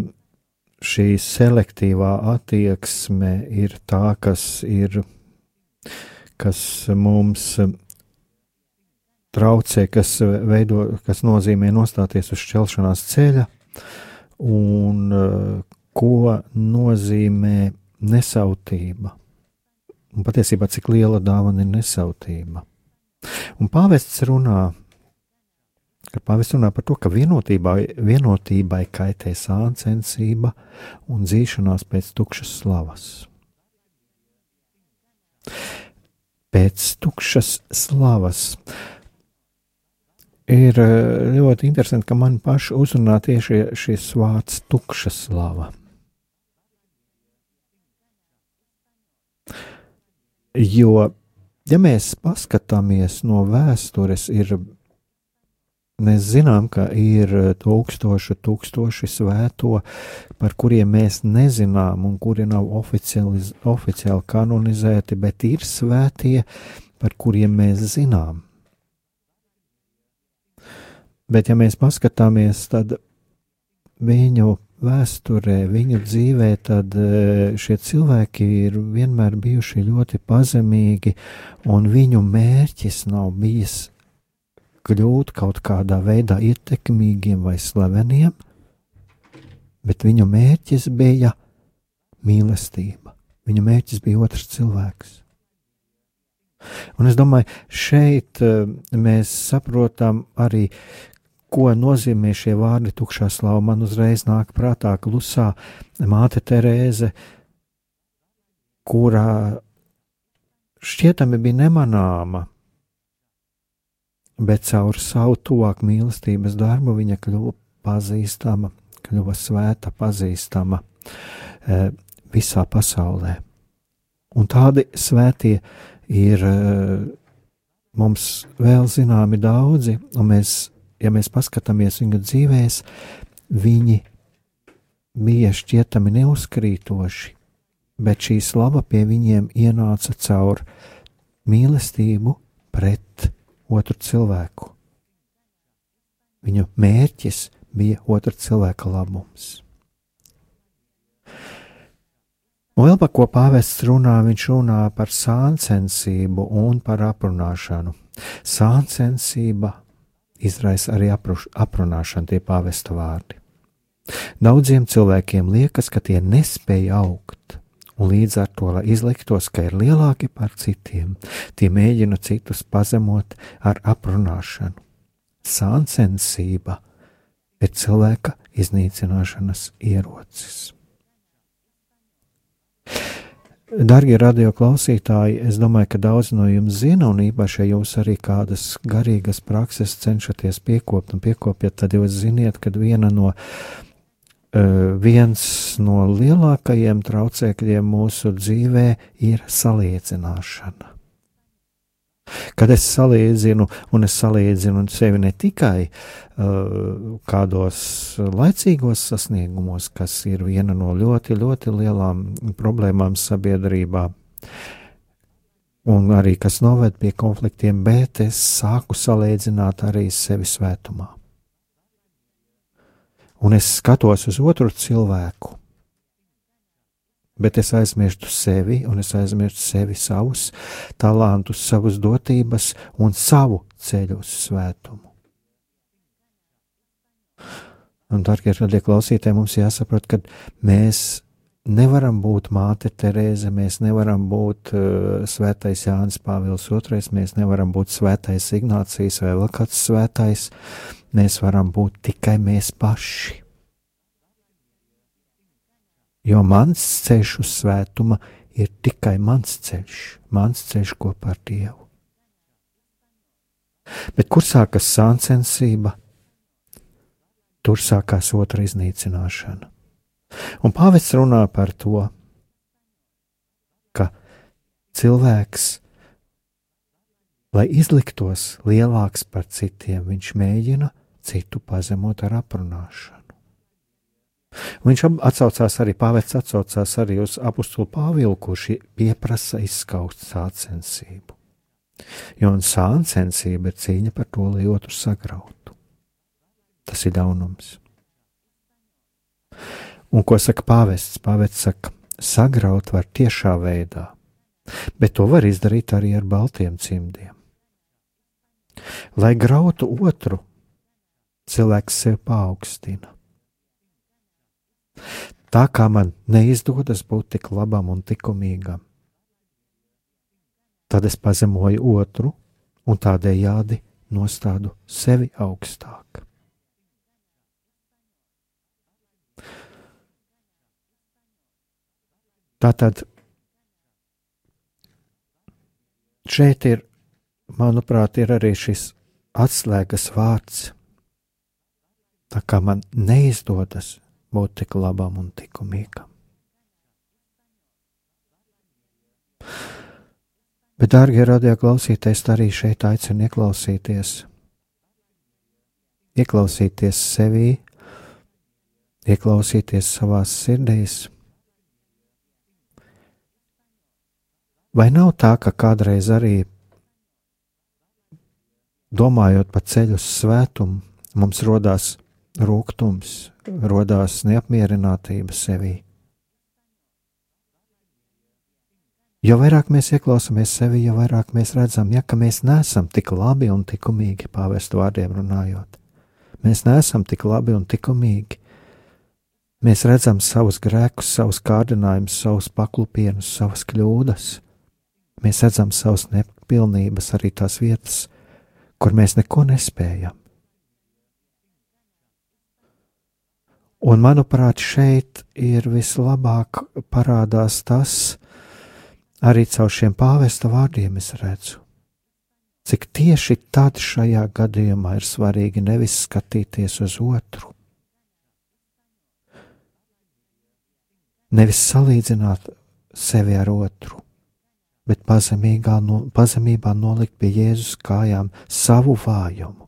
šī 0.84 1.16
selektīvā 1.22 2.14
attieksme 2.36 3.34
ir 3.50 3.78
tā, 3.90 4.16
kas 4.20 4.64
ir, 4.68 5.02
kas 6.38 6.60
mums 6.94 7.56
traucē, 9.38 9.88
kas 9.92 10.18
veido, 10.22 10.98
kas 11.06 11.24
nozīmē 11.26 11.72
nostāties 11.74 12.32
uz 12.34 12.42
šķelšanās 12.42 13.04
ceļa, 13.12 13.46
un 14.46 15.64
ko 15.98 16.38
nozīmē 16.54 17.72
nesautība. 18.06 19.14
Un 20.18 20.26
patiesībā, 20.26 20.70
cik 20.70 20.90
liela 20.94 21.20
dāvana 21.22 21.62
ir 21.62 21.70
nesautība. 21.70 22.64
Un 23.62 23.70
pāvests 23.70 24.22
runā 24.30 24.72
ka 26.14 26.22
pāvis 26.24 26.54
runā 26.56 26.72
par 26.74 26.86
to, 26.88 26.96
ka 26.96 27.12
vienotībai, 27.12 28.00
vienotībai 28.00 28.84
kaitē 28.94 29.34
sāncensība 29.36 30.54
un 31.12 31.26
dzīšanās 31.28 31.88
pēc 31.88 32.12
tukšas 32.18 32.54
slavas. 32.62 33.08
Pēc 36.54 36.86
tukšas 37.04 37.58
slavas 37.76 38.46
ir 40.48 40.80
eh, 40.80 41.36
ļoti 41.36 41.68
interesanti, 41.68 42.08
ka 42.08 42.16
man 42.16 42.40
pašu 42.44 42.80
uzrunā 42.80 43.20
tieši 43.24 43.68
šis 43.76 44.10
vārds 44.18 44.64
tukša 44.72 45.12
slava. 45.14 45.72
Jo, 50.58 51.12
ja 51.70 51.78
mēs 51.78 52.16
paskatāmies 52.18 53.20
no 53.28 53.44
vēstures, 53.46 54.26
ir 54.34 54.56
Mēs 55.98 56.28
zinām, 56.30 56.68
ka 56.70 56.84
ir 56.94 57.32
eh, 57.34 57.46
tūkstoši, 57.58 58.36
tūkstoši 58.46 59.08
svēto, 59.10 59.80
par 60.38 60.54
kuriem 60.54 60.92
mēs 60.94 61.24
nezinām, 61.26 62.04
un 62.06 62.20
kuri 62.22 62.46
nav 62.46 62.68
oficiāli, 62.78 63.42
oficiāli 63.66 64.22
kanonizēti, 64.30 65.18
bet 65.18 65.48
ir 65.50 65.66
svētie, 65.66 66.44
par 67.02 67.18
kuriem 67.18 67.58
mēs 67.58 67.82
zinām. 67.96 68.44
Bet, 71.34 71.50
ja 71.50 71.58
mēs 71.58 71.80
paskatāmies, 71.82 72.62
tad 72.70 73.00
viņu 73.98 74.54
vēsturē, 74.86 75.60
viņu 75.74 76.06
dzīvē, 76.06 76.54
tad 76.70 76.94
eh, 76.94 77.58
šie 77.58 77.82
cilvēki 77.90 78.52
ir 78.70 78.78
vienmēr 78.94 79.42
bijuši 79.42 79.90
ļoti 79.90 80.22
pazemīgi, 80.30 81.18
un 81.66 81.90
viņu 81.90 82.22
mērķis 82.22 83.08
nav 83.10 83.34
bijis 83.42 83.88
kļūt 84.88 85.34
kaut 85.36 85.62
kādā 85.66 86.00
veidā 86.04 86.40
ietekmīgiem 86.44 87.44
vai 87.46 87.58
slaveniem, 87.62 88.34
bet 89.88 90.08
viņu 90.08 90.28
mērķis 90.30 90.90
bija 90.98 91.34
mīlestība. 92.28 93.14
Viņu 93.48 93.64
mērķis 93.64 94.04
bija 94.04 94.26
otrs 94.26 94.50
cilvēks. 94.52 95.22
Un 96.98 97.08
es 97.08 97.16
domāju, 97.16 97.48
šeit 97.70 98.42
eh, 98.44 98.66
mēs 98.98 99.32
saprotam 99.52 100.26
arī, 100.40 100.68
ko 101.54 101.70
nozīmē 101.78 102.34
šie 102.36 102.58
vārdi 102.60 102.92
tukšā 102.92 103.30
slava. 103.32 103.62
Man 103.64 103.86
uzreiz 103.86 104.26
nāk 104.28 104.52
prātā 104.58 104.98
klusā 105.00 105.54
māte 106.00 106.42
Terēze, 106.44 107.14
kurā 108.88 109.30
šķietami 110.84 111.40
bija 111.44 111.62
nemanāma 111.64 112.48
bet 114.38 114.68
caur 114.70 114.98
savu 115.02 115.36
tuvāk 115.36 115.82
mīlestības 115.86 116.58
darbu 116.58 116.96
viņa 116.98 117.18
kļuva 117.22 117.54
pazīstama, 117.88 118.72
kļuva 119.08 119.36
svēta, 119.38 119.92
pazīstama 119.92 120.82
e, 120.82 121.90
visā 122.34 122.66
pasaulē. 122.70 123.38
Un 124.38 124.50
tādi 124.52 124.86
svētie 124.98 125.58
ir 126.12 126.44
e, 126.46 126.58
mums 127.98 128.46
vēl 128.62 128.86
zināmi 128.92 129.40
daudzi, 129.42 129.98
un 130.18 130.30
mēs, 130.34 130.70
ja 131.02 131.12
mēs 131.14 131.32
paskatāmies 131.34 132.02
viņu 132.04 132.22
dzīvēs, 132.22 132.82
viņi 133.50 134.02
bija 135.18 135.54
šķietami 135.56 136.14
neuzkrītoši, 136.20 137.34
bet 137.98 138.28
šī 138.28 138.38
slava 138.44 138.84
pie 138.86 139.02
viņiem 139.10 139.50
ienāca 139.58 140.14
caur 140.22 140.62
mīlestību 141.50 142.36
pret 142.76 143.32
otru 143.70 143.96
cilvēku. 144.00 144.72
Viņa 146.48 146.68
mērķis 146.80 147.40
bija 147.76 148.02
otra 148.08 148.34
cilvēka 148.34 148.90
labums. 148.92 149.62
Un 152.78 152.86
vēl 152.86 153.00
par 153.02 153.10
ko 153.10 153.26
pāvests 153.26 153.82
runā, 153.90 154.20
viņš 154.28 154.44
runā 154.52 154.82
par 154.94 155.10
sāncensību 155.10 156.46
un 156.62 156.78
par 156.86 157.02
aprunāšanu. 157.08 157.96
Sāncensība 158.46 159.74
izraisa 160.38 160.94
arī 160.94 161.10
apruš, 161.14 161.48
aprunāšanu, 161.58 162.30
tie 162.30 162.40
pāvesta 162.40 162.94
vārdi. 162.94 163.40
Daudziem 164.40 164.86
cilvēkiem 164.88 165.50
liekas, 165.52 165.90
ka 165.90 166.00
tie 166.00 166.22
nespēja 166.22 167.02
augt, 167.02 167.58
un 167.98 168.12
līdz 168.12 168.38
ar 168.42 168.50
to, 168.54 168.72
lai 168.78 168.86
izliktos, 168.94 169.50
ka 169.50 169.68
ir 169.68 169.76
lielāki 169.78 170.30
par 170.30 170.54
citiem, 170.58 171.16
tie 171.56 171.70
mēģina 171.74 172.20
citus 172.22 172.64
pazemot 172.64 173.38
ar 173.60 173.82
aprunāšanu. 173.84 174.78
Sāncensība 175.48 176.82
ir 177.64 177.72
cilvēka 177.74 178.36
iznīcināšanas 178.58 179.72
ierocis. 179.80 180.74
Darbie 183.68 184.16
radio 184.16 184.54
klausītāji, 184.56 185.42
es 185.50 185.58
domāju, 185.60 185.90
ka 185.92 186.00
daudz 186.00 186.30
no 186.32 186.46
jums 186.48 186.78
zina, 186.80 187.10
un 187.12 187.20
īpaši, 187.20 187.58
ja 187.60 187.74
jūs 187.74 187.98
arī 188.00 188.14
kādas 188.16 188.78
garīgas 188.88 189.42
prakses 189.44 189.98
cenšaties 190.06 190.62
piekopt 190.64 191.12
un 191.18 191.20
piekopjat, 191.20 191.76
tad 191.84 191.98
jūs 191.98 192.16
ziniet, 192.22 192.62
ka 192.64 192.72
viena 192.72 193.12
no 193.12 193.34
viens 194.54 195.42
no 195.84 196.06
lielākajiem 196.08 197.02
traucēkļiem 197.04 197.84
mūsu 197.84 198.32
dzīvē 198.38 198.88
ir 199.28 199.44
salīdzināšana. 199.44 200.94
Kad 202.60 202.72
es 202.76 202.84
salīdzinu, 202.92 203.68
un 203.96 204.04
es 204.04 204.16
salīdzinu 204.20 204.84
sevi 204.92 205.20
ne 205.24 205.32
tikai 205.32 205.88
uh, 205.88 207.20
kādos 207.28 207.80
laicīgos 208.20 209.06
sasniegumos, 209.14 209.88
kas 209.96 210.26
ir 210.28 210.44
viena 210.44 210.76
no 210.76 210.92
ļoti, 210.98 211.38
ļoti 211.40 211.72
lielām 211.72 212.26
problēmām 212.60 213.16
sabiedrībā, 213.16 214.10
un 215.88 216.10
arī 216.18 216.36
kas 216.36 216.60
noved 216.66 217.00
pie 217.00 217.14
konfliktiem, 217.16 217.80
bet 217.86 218.20
es 218.26 218.42
sāku 218.60 218.98
salīdzināt 218.98 219.88
arī 219.88 220.10
sevi 220.12 220.48
svētumā 220.48 221.14
un 223.40 223.54
es 223.58 223.70
skatos 223.78 224.28
uz 224.32 224.40
otru 224.40 224.70
cilvēku, 224.74 225.56
bet 227.38 227.60
es 227.62 227.74
aizmirstu 227.78 228.30
sevi, 228.34 228.82
un 228.90 229.00
es 229.00 229.14
aizmirstu 229.16 229.62
sevi 229.62 229.98
savus 229.98 230.50
talantus, 230.98 231.62
savus 231.62 232.00
dotības 232.02 232.74
un 232.98 233.14
savu 233.14 233.64
ceļu 233.78 234.20
uz 234.24 234.34
svētumu. 234.48 235.06
Un, 238.08 238.24
darbie 238.24 238.54
radie 238.56 238.80
klausītāji, 238.82 239.36
mums 239.36 239.58
jāsaprot, 239.58 240.06
ka 240.08 240.22
mēs 240.66 241.22
nevaram 241.68 242.22
būt 242.24 242.48
māte 242.56 242.90
Terēze, 242.90 243.52
mēs 243.52 243.82
nevaram 243.84 244.30
būt 244.32 244.72
uh, 244.72 245.26
svētais 245.28 245.84
Jānis 245.88 246.20
Pāvils 246.24 246.70
II, 246.72 247.02
mēs 247.18 247.36
nevaram 247.36 247.74
būt 247.76 247.92
svētais 247.92 248.48
Ignācijas 248.56 249.20
vai 249.24 249.36
vēl 249.42 249.52
kāds 249.60 249.82
svētais 249.90 250.48
mēs 251.16 251.42
varam 251.44 251.72
būt 251.72 252.02
tikai 252.10 252.38
mēs 252.42 252.72
paši. 252.72 253.44
Jo 256.28 256.44
mans 256.44 256.82
ceļš 257.06 257.38
uz 257.40 257.52
svētumu 257.62 258.18
ir 258.60 258.72
tikai 258.84 259.16
mans 259.22 259.60
ceļš, 259.64 260.02
mans 260.36 260.66
ceļš 260.72 260.94
kopā 261.00 261.32
ar 261.36 261.40
Dievu. 261.48 261.88
Bet 264.18 264.28
kur 264.28 264.44
sākas 264.44 264.90
sāncensība, 264.98 265.94
tur 267.64 267.80
sākās 267.80 268.34
otra 268.36 268.66
iznīcināšana. 268.68 269.70
Un 270.68 270.74
pāvests 270.76 271.16
runā 271.16 271.46
par 271.48 271.72
to, 271.72 272.02
ka 273.96 274.10
cilvēks 274.98 275.70
lai 277.56 277.68
izliktos 277.72 278.58
lielāks 278.68 279.24
par 279.24 279.48
citiem, 279.48 280.04
viņš 280.08 280.34
mēģina 280.38 280.92
citu 281.28 281.60
pazemot 281.60 282.24
ar 282.24 282.40
aprunāšanu. 282.42 283.18
Viņš 284.88 285.04
atsaucās 285.28 285.76
arī, 285.84 285.94
pāvests 285.98 286.38
atsaucās 286.40 286.94
arī 287.02 287.20
uz 287.22 287.38
apakstu 287.38 287.86
Pāvilu, 287.92 288.36
kurš 288.40 288.78
pieprasa 288.98 289.60
izskaust 289.62 290.24
sācensību. 290.26 291.36
Jo 292.42 292.54
sācensība 292.62 293.72
ir 293.72 293.78
cīņa 293.78 294.14
par 294.16 294.30
to, 294.32 294.48
lai 294.54 294.68
otru 294.70 294.94
sagrautu. 294.94 295.76
Tas 296.88 297.04
ir 297.06 297.16
daunums. 297.18 297.78
Un 300.14 300.24
ko 300.24 300.38
saka 300.40 300.64
pāvests? 300.64 301.20
Pāvests 301.20 301.66
saka, 301.68 301.92
sagraut 302.18 302.94
var 302.94 303.06
tiešā 303.06 303.58
veidā, 303.60 304.12
bet 305.02 305.18
to 305.18 305.28
var 305.28 305.46
izdarīt 305.46 305.94
arī 305.98 306.14
ar 306.18 306.24
baltiem 306.24 306.78
cimdiem. 306.80 307.37
Lai 309.18 309.34
grautu 309.36 309.90
otru, 310.02 310.40
cilvēks 311.48 312.02
sev 312.04 312.18
paaugstina. 312.26 313.14
Tā 315.54 315.64
kā 315.72 315.88
man 315.90 316.12
neizdodas 316.28 317.04
būt 317.08 317.38
tik 317.38 317.52
labam 317.56 317.90
un 317.94 318.04
likumīgam, 318.10 318.82
tad 320.92 321.06
es 321.08 321.16
pazemoju 321.16 321.96
otru 321.98 322.34
un 322.88 323.00
tādējādi 323.00 323.82
nostādu 324.12 324.74
sevi 324.88 325.30
augstāk. 325.36 326.24
Tātad 332.58 333.04
šeit 336.26 336.66
ir, 336.66 336.87
manuprāt, 337.56 338.18
ir 338.20 338.34
arī 338.36 338.54
šis 338.56 338.92
atslēgas 339.38 340.12
vārds. 340.16 340.72
Tā 342.28 342.44
kā 342.44 342.60
man 342.60 342.84
neizdodas 342.92 343.98
būt 344.36 344.60
tik 344.64 344.76
labam 344.76 345.20
un 345.22 345.32
likumīgam. 345.40 346.10
Bet, 350.78 350.92
dārgie 350.94 351.24
radio 351.26 351.56
klausītāji, 351.58 352.14
es 352.14 352.24
arī 352.30 352.50
šeit 352.54 352.84
aicinu 352.86 353.26
ieklausīties, 353.26 354.12
ieklausīties 356.22 357.00
sevī, 357.16 357.56
ieklausīties 359.08 359.90
savās 359.98 360.36
sirdīs. 360.44 361.00
Vai 364.78 364.92
nav 364.94 365.16
tā, 365.18 365.34
ka 365.42 365.56
kādreiz 365.56 366.12
arī 366.14 366.44
domājot 368.92 369.52
par 369.52 369.66
ceļu 369.68 369.98
uz 369.98 370.06
svētumu, 370.20 370.82
mums 371.16 371.42
rodās 371.44 371.96
rūkums, 372.40 373.32
rodās 373.48 374.22
neapmierinātība 374.28 375.36
sevī. 375.36 375.74
Jo 379.26 379.40
vairāk 379.42 379.72
mēs 379.74 379.90
ieklausāmies 379.96 380.52
sevi, 380.60 380.84
jo 380.86 380.94
vairāk 380.96 381.34
mēs 381.36 381.56
redzam, 381.58 381.90
ja, 381.92 382.04
ka 382.06 382.16
mēs 382.16 382.44
neesam 382.48 382.86
tik 382.88 383.12
labi 383.12 383.50
un 383.52 383.66
likumīgi, 383.68 384.30
pāvestu 384.32 384.80
vārdiem 384.80 385.16
runājot. 385.18 385.80
Mēs 386.46 386.64
neesam 386.68 387.04
tik 387.04 387.26
labi 387.28 387.56
un 387.58 387.66
likumīgi. 387.68 388.38
Mēs 389.66 389.84
redzam 389.90 390.22
savus 390.22 390.62
grēkus, 390.62 391.10
savus 391.18 391.42
kārdinājumus, 391.42 392.14
savus 392.22 392.48
paklupienus, 392.54 393.32
savas 393.40 393.66
kļūdas. 393.68 394.28
Mēs 395.26 395.42
redzam 395.44 395.74
savas 395.74 396.06
nepilnības, 396.14 397.10
arī 397.18 397.34
tās 397.34 397.58
vietas, 397.60 398.04
kur 398.78 398.96
mēs 398.98 399.18
neko 399.18 399.44
nespējam. 399.50 400.16
Un, 403.88 404.02
manuprāt, 404.02 404.58
šeit 404.58 405.22
ir 405.38 405.68
vislabāk 405.70 406.64
parādās 406.90 407.60
tas, 407.64 407.92
arī 409.22 409.46
caur 409.46 409.70
šiem 409.70 409.94
pāvesta 409.98 410.50
vārdiem 410.50 410.98
es 410.98 411.12
redzu, 411.22 411.62
cik 412.66 412.90
tieši 412.98 413.38
tad 413.54 413.78
šajā 413.78 414.26
gadījumā 414.34 414.96
ir 414.98 415.06
svarīgi 415.06 415.62
nevis 415.62 416.00
skatīties 416.08 416.80
uz 416.88 416.98
otru, 417.06 417.54
nevis 421.38 421.62
salīdzināt 421.70 422.50
sevi 422.98 423.38
ar 423.38 423.54
otru, 423.54 424.02
bet 424.88 425.04
no, 425.06 426.08
pazemībā 426.14 426.74
nolikt 426.74 427.18
pie 427.20 427.30
Jēzus 427.32 427.76
kājām 427.84 428.32
savu 428.48 428.96
vājumu, 428.96 429.68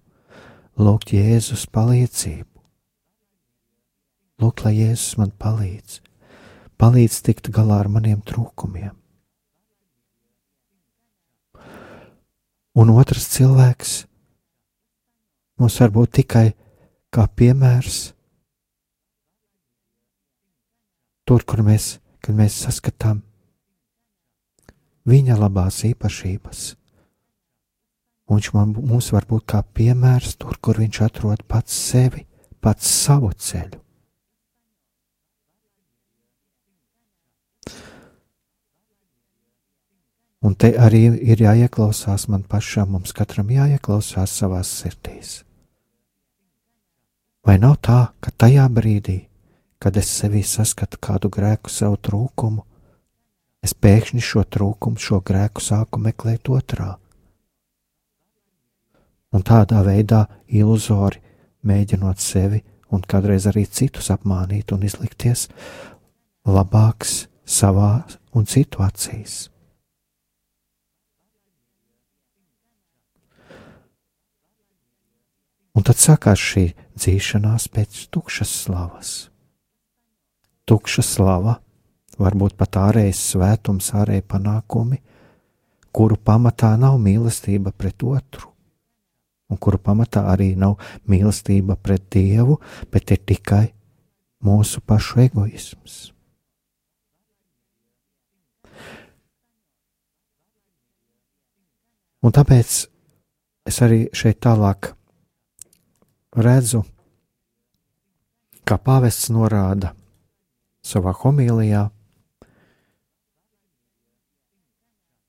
lūgt 0.79 1.13
Jēzus 1.13 1.67
palīdzību. 1.67 2.47
Lūk, 4.39 4.63
lai 4.63 4.77
Jēzus 4.77 5.17
man 5.19 5.33
palīdz, 5.35 5.99
palīdz 6.79 7.21
tikt 7.27 7.51
galā 7.51 7.81
ar 7.83 7.89
maniem 7.91 8.21
trūkumiem. 8.23 8.95
Un 12.79 12.91
otrs 12.95 13.25
cilvēks 13.33 14.05
mums 15.59 15.79
var 15.81 15.91
būt 15.91 16.13
tikai 16.21 16.45
kā 17.11 17.25
piemērs 17.27 18.13
tur, 21.27 21.43
kur 21.43 21.65
mēs, 21.65 21.97
mēs 22.31 22.61
saskatām 22.63 23.19
viņa 25.09 25.37
labās 25.39 25.81
īpašības. 25.89 26.63
Viņš 28.29 28.49
man, 28.53 28.73
mums 28.77 29.09
var 29.15 29.25
būt 29.29 29.47
kā 29.49 29.63
piemērs 29.73 30.37
tur, 30.37 30.57
kur 30.61 30.77
viņš 30.77 31.01
atrod 31.07 31.45
pats 31.49 31.73
sevi, 31.73 32.27
pats 32.61 32.85
savu 32.85 33.31
ceļu. 33.33 33.81
Un 40.39 40.55
te 40.55 40.69
arī 40.79 41.01
ir 41.33 41.41
jāieklausās 41.43 42.29
man 42.31 42.45
pašam, 42.47 42.93
mums 42.95 43.11
katram 43.11 43.49
jāieklausās 43.51 44.37
savās 44.39 44.69
sirdīs. 44.71 45.41
Vai 47.43 47.57
nav 47.59 47.75
tā, 47.83 47.99
ka 48.23 48.31
tajā 48.31 48.69
brīdī, 48.71 49.17
kad 49.83 49.97
es 49.99 50.11
sevī 50.21 50.45
saskatu 50.45 50.99
kādu 51.01 51.31
grēku, 51.33 51.71
savu 51.71 51.97
trūkumu, 51.99 52.63
es 53.65 53.75
pēkšņi 53.75 54.23
šo 54.23 54.43
trūkumu, 54.55 54.99
šo 54.99 55.21
grēku 55.25 55.63
sāku 55.63 56.01
meklēt 56.01 56.49
otrā? 56.49 56.95
Un 59.35 59.45
tādā 59.45 59.83
veidā 59.85 60.25
iluzori 60.47 61.21
mēģinot 61.69 62.21
sevi 62.23 62.63
un 62.89 63.03
kādreiz 63.05 63.45
arī 63.49 63.65
citus 63.69 64.09
apmānīt 64.13 64.73
un 64.73 64.83
izlikties 64.87 65.47
labāks 66.49 67.27
savā 67.45 68.05
un 68.33 68.49
citu 68.49 68.81
acīs. 68.85 69.47
Un 75.77 75.85
tad 75.85 75.99
sākās 76.01 76.41
šī 76.41 76.65
dzīšanās 76.97 77.69
pēc 77.71 77.99
tukšas 78.11 78.51
slavas. 78.65 79.11
Tukša 80.67 81.05
slava, 81.05 81.59
varbūt 82.19 82.57
pat 82.59 82.77
ārējais 82.81 83.21
svētums, 83.33 83.91
ārēji 83.95 84.25
panākumi, 84.27 84.99
kuru 85.95 86.19
pamatā 86.19 86.75
nav 86.79 86.99
mīlestība 87.01 87.73
pret 87.75 88.03
otru, 88.05 88.51
un 89.49 89.57
kuru 89.57 89.79
pamatā 89.81 90.27
arī 90.33 90.53
nav 90.59 90.77
mīlestība 91.09 91.79
pret 91.79 92.05
Dievu, 92.13 92.59
bet 92.91 93.11
ir 93.15 93.23
tikai 93.25 93.65
mūsu 94.45 94.83
pašu 94.85 95.25
egoisms. 95.25 95.99
Un 102.19 102.35
tāpēc 102.35 102.71
es 103.69 103.77
arī 103.85 104.01
šeit 104.11 104.41
tālāk 104.43 104.91
redzu, 106.35 106.81
kā 108.67 108.75
pāvests 108.75 109.31
norāda 109.31 109.93
savā 110.85 111.13
homīlijā. 111.15 111.87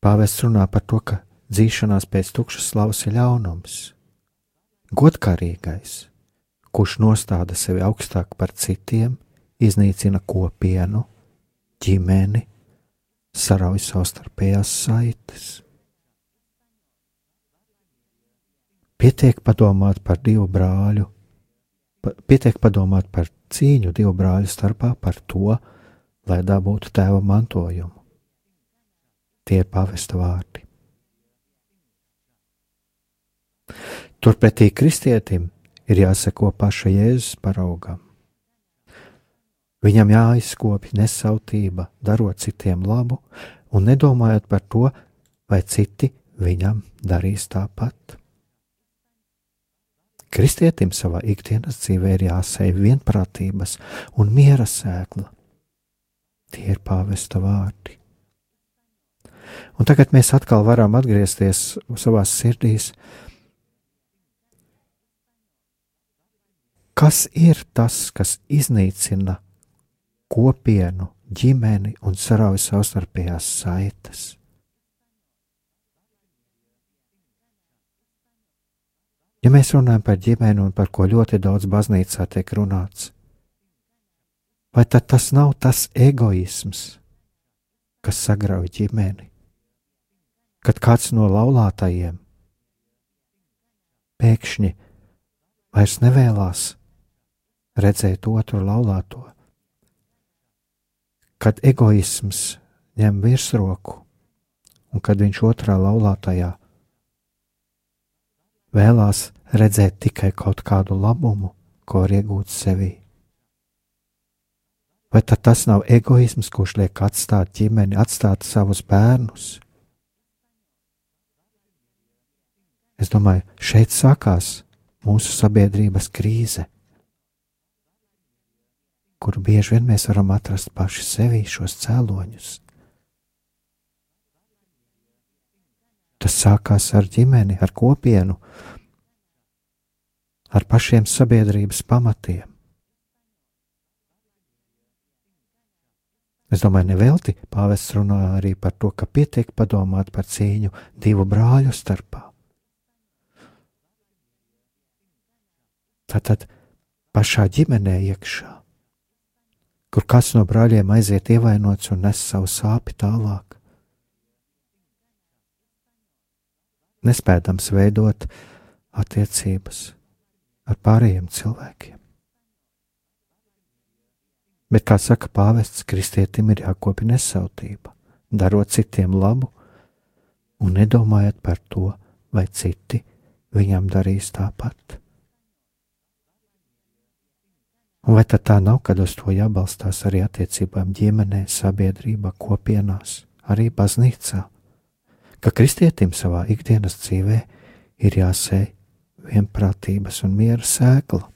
Pāvests 0.01 0.41
runā 0.47 0.63
par 0.73 0.81
to, 0.89 0.97
ka 1.05 1.19
dzīšanās 1.53 2.07
pēc 2.09 2.31
tukšas 2.33 2.71
slavas 2.73 3.03
ir 3.05 3.19
ļaunums, 3.19 3.75
godkārīgais, 4.97 5.97
kurš 6.73 6.95
nostāda 7.05 7.57
sevi 7.59 7.83
augstāk 7.85 8.33
par 8.41 8.55
citiem, 8.57 9.19
iznīcina 9.61 10.23
kopienu, 10.25 11.05
ģimeni, 11.85 12.47
sarauj 13.37 13.83
savstarpējās 13.91 14.73
saites. 14.87 15.51
Pietiek 18.97 19.45
padomāt 19.45 20.01
par 20.05 20.25
divu 20.25 20.49
brāļu, 20.49 21.05
pietiek 22.25 22.57
padomāt 22.57 23.13
par 23.13 23.29
cīņu 23.53 23.93
divu 23.97 24.17
brāļu 24.17 24.49
starpā 24.49 24.95
par 24.97 25.21
to, 25.29 25.57
lai 26.25 26.41
dabūtu 26.41 26.89
tēva 26.89 27.21
mantojumu. 27.21 28.00
Tie 29.45 29.63
ir 29.63 29.69
pavesta 29.71 30.19
vārdi. 30.21 30.65
Turpretī 34.21 34.69
kristietim 34.75 35.49
ir 35.89 36.03
jāseko 36.05 36.53
paša 36.53 36.93
Jēzus 36.93 37.37
paraugam. 37.43 38.01
Viņam 39.81 40.11
jāizkopja 40.13 40.99
nesautība, 40.99 41.87
darot 42.05 42.43
citiem 42.43 42.83
labu 42.85 43.23
un 43.73 43.87
nedomājot 43.89 44.49
par 44.51 44.61
to, 44.69 44.91
vai 45.49 45.63
citi 45.65 46.11
viņam 46.41 46.83
darīs 47.01 47.49
tāpat. 47.49 48.19
Kristietim 50.31 50.93
savā 50.95 51.23
ikdienas 51.27 51.81
dzīvē 51.83 52.13
ir 52.19 52.27
jāsēj 52.29 52.75
vienprātības 52.77 53.79
un 54.21 54.31
miera 54.35 54.69
sēkla. 54.69 55.27
Tie 56.53 56.69
ir 56.71 56.79
pāvesta 56.85 57.41
vārdi. 57.43 58.00
Un 59.79 59.89
tagad 59.89 60.13
mēs 60.15 60.33
atkal 60.37 60.65
varam 60.67 60.97
atgriezties 60.99 61.79
savā 61.97 62.25
sirdīs. 62.29 62.91
Kas 67.01 67.25
ir 67.33 67.63
tas, 67.73 68.11
kas 68.13 68.37
iznīcina 68.53 69.39
kopienu, 70.29 71.09
ģimeni 71.33 71.95
un 72.05 72.19
sarauj 72.19 72.61
savstarpējās 72.61 73.47
saites? 73.63 74.27
Ja 79.41 79.49
mēs 79.49 79.73
runājam 79.73 80.05
par 80.05 80.19
ģimeni 80.21 80.61
un 80.61 80.75
par 80.77 80.91
ko 80.93 81.07
ļoti 81.09 81.41
daudz 81.41 81.65
baznīcā 81.73 82.27
tiek 82.29 82.53
runāts, 82.59 83.09
vai 84.77 84.85
tad 84.85 85.09
tas 85.09 85.31
nav 85.33 85.55
tas 85.57 85.87
egoisms, 85.97 87.01
kas 88.05 88.21
sagrauj 88.29 88.69
ģimeni? 88.77 89.30
Kad 90.65 90.81
kāds 90.83 91.11
no 91.17 91.29
laulātajiem 91.31 92.19
pēkšņi 94.21 94.71
vairs 95.77 95.97
nevēlas 96.03 96.65
redzēt 97.81 98.29
otru 98.29 98.61
laulāto, 98.65 99.25
kad 101.41 101.61
egoisms 101.65 102.59
ņem 103.01 103.21
virsroku 103.25 104.01
un 104.93 105.05
kad 105.05 105.23
viņš 105.23 105.43
otrā 105.49 105.79
laulātajā 105.81 106.51
vēlās 108.77 109.31
redzēt 109.57 109.99
tikai 110.05 110.33
kaut 110.37 110.63
kādu 110.67 110.99
labumu, 110.99 111.55
ko 111.87 112.05
var 112.05 112.13
iegūt 112.15 112.53
sevī. 112.53 112.93
Vai 115.11 115.23
tas 115.27 115.65
nav 115.67 115.83
egoisms, 115.91 116.53
kurš 116.55 116.77
liek 116.79 117.01
atstāt 117.03 117.51
ģimeni, 117.59 117.97
atstāt 117.99 118.47
savus 118.47 118.85
bērnus? 118.87 119.57
Es 123.01 123.09
domāju, 123.09 123.47
šeit 123.57 123.95
sākās 123.95 124.61
mūsu 125.09 125.33
sabiedrības 125.33 126.11
krīze, 126.13 126.67
kuru 129.21 129.41
bieži 129.45 129.77
vien 129.77 129.87
mēs 129.89 130.07
varam 130.11 130.33
atrast 130.37 130.73
paši 130.77 131.05
sevī 131.05 131.41
šos 131.49 131.79
cēloņus. 131.81 132.51
Tas 136.21 136.37
sākās 136.37 136.91
ar 136.97 137.09
ģimeni, 137.09 137.57
ar 137.65 137.73
kopienu, 137.73 138.37
ar 140.53 140.67
pašiem 140.69 141.09
sabiedrības 141.09 141.81
pamatiem. 141.89 142.45
Es 146.51 146.65
domāju, 146.65 146.91
nevelti 146.91 147.37
pāvests 147.49 147.95
runā 147.95 148.35
arī 148.35 148.57
par 148.59 148.75
to, 148.75 148.91
ka 148.91 149.07
pietiek 149.07 149.53
padomāt 149.57 150.11
par 150.13 150.27
cīņu 150.27 150.73
divu 150.99 151.25
brāļu 151.25 151.73
starpā. 151.73 152.30
Tātad 156.11 156.47
pašā 157.15 157.47
ģimenē 157.55 158.01
iekšā, 158.11 158.51
kur 159.95 160.07
kāds 160.11 160.33
no 160.35 160.43
brāļiem 160.49 160.91
aiziet 160.95 161.31
ievainots 161.31 161.93
un 161.95 162.03
nes 162.07 162.19
savu 162.33 162.51
sāpi 162.51 162.97
tālāk. 162.99 163.57
Nespēdams 167.07 167.71
veidot 167.73 168.27
attiecības 168.91 169.81
ar 170.69 170.79
pārējiem 170.85 171.31
cilvēkiem. 171.33 171.97
Bet, 174.71 174.85
kā 174.87 175.01
saka 175.03 175.27
pāvests, 175.35 175.83
kristietim 175.83 176.53
ir 176.53 176.63
jākopja 176.63 177.09
nesautība, 177.09 177.95
darot 178.31 178.71
citiem 178.71 179.17
labu 179.19 179.49
un 180.63 180.77
nedomājot 180.79 181.41
par 181.43 181.59
to, 181.73 181.89
vai 182.31 182.47
citi 182.47 183.01
viņam 183.57 183.89
darīs 183.91 184.31
tāpat. 184.37 185.01
Un 188.09 188.17
vai 188.17 188.25
tad 188.25 188.47
tā 188.49 188.57
nav, 188.65 188.81
kad 188.87 189.01
uz 189.03 189.13
to 189.19 189.33
jābalstās 189.35 190.07
arī 190.09 190.23
attiecībām 190.25 190.95
ģimenē, 190.97 191.45
sabiedrībā, 191.53 192.33
kopienās, 192.41 193.25
arī 193.45 193.69
baznīcā? 193.69 194.47
Ka 195.41 195.53
kristietim 195.57 196.15
savā 196.17 196.47
ikdienas 196.53 196.97
dzīvē 197.03 197.41
ir 198.01 198.17
jāsēj 198.23 198.67
vienprātības 199.29 200.23
un 200.25 200.35
miera 200.37 200.65
sēkla. 200.65 201.27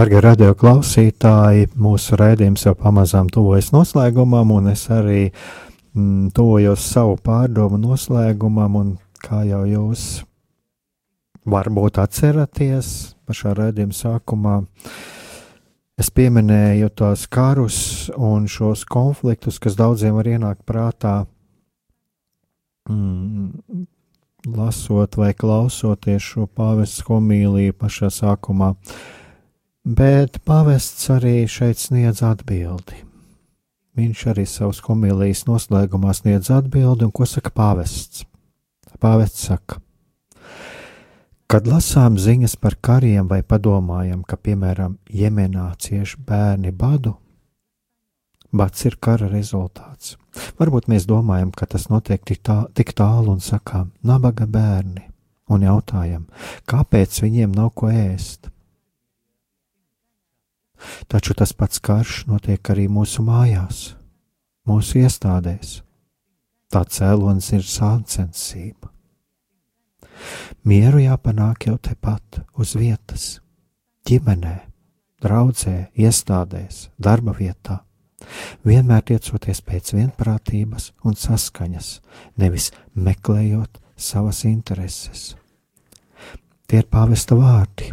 Darbie 0.00 0.22
radio 0.24 0.54
klausītāji, 0.56 1.66
mūsu 1.76 2.16
raidījums 2.16 2.62
jau 2.64 2.72
pamazām 2.72 3.26
tuvojas 3.28 3.66
noslēgumam, 3.74 4.48
un 4.56 4.70
es 4.70 4.86
arī 4.88 5.26
mm, 5.28 6.30
tuvojos 6.32 6.86
savu 6.88 7.18
pārdomu 7.20 7.76
noslēgumam, 7.82 8.78
un 8.80 8.94
kā 9.20 9.42
jau 9.44 9.60
jūs 9.68 10.06
varbūt 11.44 12.00
atceraties 12.00 12.94
pašā 13.28 13.52
raidījuma 13.58 13.98
sākumā, 13.98 14.54
es 16.00 16.08
pieminēju 16.16 16.88
tos 16.96 17.26
karus 17.28 18.08
un 18.16 18.48
šos 18.48 18.88
konfliktus, 18.88 19.60
kas 19.60 19.76
daudziem 19.76 20.16
var 20.16 20.32
ienākt 20.32 20.64
prātā, 20.64 21.18
mm, 22.88 23.84
lasot 24.48 25.20
vai 25.20 25.34
klausoties 25.36 26.32
šo 26.32 26.48
pāvests 26.48 27.04
homīliju 27.04 27.76
pašā 27.84 28.14
sākumā. 28.22 28.72
Uh, 28.80 29.08
Bet 29.80 30.42
pavests 30.44 31.06
arī 31.08 31.46
šeit 31.48 31.78
sniedz 31.80 32.18
atbildi. 32.20 32.98
Viņš 33.96 34.24
arī 34.28 34.42
savus 34.44 34.82
homīlijas 34.84 35.46
noslēgumā 35.48 36.12
sniedz 36.12 36.50
atbildi, 36.52 37.06
un 37.08 37.14
ko 37.16 37.24
saka 37.24 37.48
pāvests? 37.48 38.26
Pāvests 39.00 39.46
saka, 39.48 39.78
kad 41.48 41.64
lasām 41.64 42.18
ziņas 42.20 42.58
par 42.60 42.76
kariem 42.76 43.24
vai 43.30 43.40
padomājam, 43.40 44.20
ka, 44.20 44.36
piemēram, 44.36 44.98
Jemenā 45.08 45.70
cieši 45.80 46.20
bērni 46.28 46.74
badu, 46.76 47.14
bats 48.52 48.84
ir 48.84 49.00
kara 49.00 49.32
rezultāts. 49.32 50.18
Varbūt 50.60 50.92
mēs 50.92 51.08
domājam, 51.08 51.56
ka 51.56 51.64
tas 51.64 51.88
notiek 51.88 52.20
tik, 52.20 52.44
tā, 52.44 52.66
tik 52.76 52.92
tālu 52.92 53.32
un 53.32 53.40
sakām, 53.40 53.94
nabaga 54.04 54.44
bērni, 54.44 55.08
un 55.48 55.64
jautājam, 55.64 56.28
kāpēc 56.68 57.22
viņiem 57.24 57.56
nav 57.56 57.72
ko 57.72 57.88
ēst 57.88 58.49
Taču 61.08 61.34
tas 61.36 61.52
pats 61.52 61.80
karš 61.82 62.24
notiek 62.30 62.72
arī 62.72 62.86
mūsu 62.88 63.24
mājās, 63.26 63.94
mūsu 64.68 65.02
iestādēs. 65.04 65.80
Tā 66.70 66.84
cēlonis 66.86 67.50
ir 67.56 67.66
sāncensība. 67.66 68.90
Mieru 70.64 71.00
jāpanāk 71.02 71.66
jau 71.66 71.76
tepat, 71.80 72.42
uz 72.60 72.76
vietas, 72.78 73.40
ģimenē, 74.06 74.56
draudzē, 75.24 75.90
iestādēs, 75.96 76.88
darba 77.00 77.34
vietā. 77.36 77.80
Vienmēr 78.68 79.02
tiecoties 79.08 79.62
pēc 79.64 79.94
vienprātības 79.96 80.90
un 81.08 81.16
saskaņas, 81.16 81.88
nevis 82.36 82.70
meklējot 82.94 83.80
savas 83.96 84.44
intereses. 84.48 85.34
Tie 86.68 86.82
ir 86.82 86.86
pāvesta 86.86 87.34
vārdi. 87.34 87.90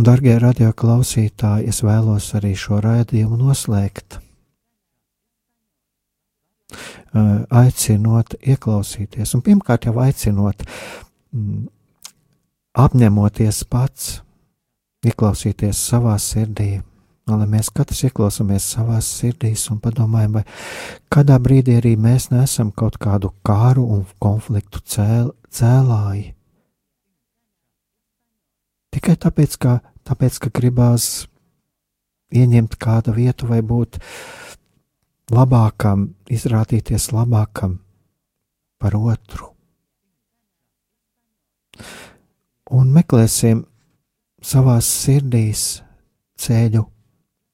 Un, 0.00 0.04
darbie 0.08 0.32
radio 0.40 0.70
klausītāji, 0.72 1.66
es 1.68 1.82
vēlos 1.84 2.30
arī 2.38 2.54
šo 2.56 2.78
raidījumu 2.80 3.36
noslēgt. 3.36 4.14
Aicinot, 7.12 8.32
ieklausīties, 8.40 9.34
un 9.36 9.42
pirmkārt 9.44 9.84
jau 9.90 9.92
aicinot, 10.00 10.64
mm, 11.36 11.66
apņemoties 12.80 13.60
pats, 13.68 14.08
ieklausīties 15.04 15.84
savā 15.92 16.16
sirdī, 16.16 16.70
lai 17.28 17.50
mēs 17.58 17.68
katrs 17.68 18.00
ieklausāmies 18.08 18.72
savā 18.72 19.02
sirdīs 19.04 19.66
un 19.68 19.84
padomājam, 19.84 20.40
vai 20.40 20.46
kādā 21.12 21.36
brīdī 21.36 21.76
arī 21.82 21.98
mēs 22.00 22.30
nesam 22.32 22.72
kaut 22.72 22.96
kādu 22.96 23.34
kāru 23.44 23.84
un 23.98 24.08
konfliktu 24.16 24.80
cēl, 24.80 25.34
cēlāji. 25.52 26.30
Tikai 28.90 29.20
tāpēc, 29.20 29.52
ka 29.60 29.78
tāpēc, 30.08 30.38
ka 30.44 30.52
gribās 30.54 31.26
ieņemt 32.30 32.76
kādu 32.80 33.14
vietu 33.16 33.48
vai 33.50 33.60
būt 33.66 33.98
labākam, 35.34 36.10
izrādīties 36.30 37.10
labākam 37.14 37.78
par 38.80 38.96
otru. 38.98 39.52
Un 42.70 42.90
meklēsim 42.94 43.64
savās 44.42 44.88
sirdīs 45.04 45.82
ceļu 46.40 46.84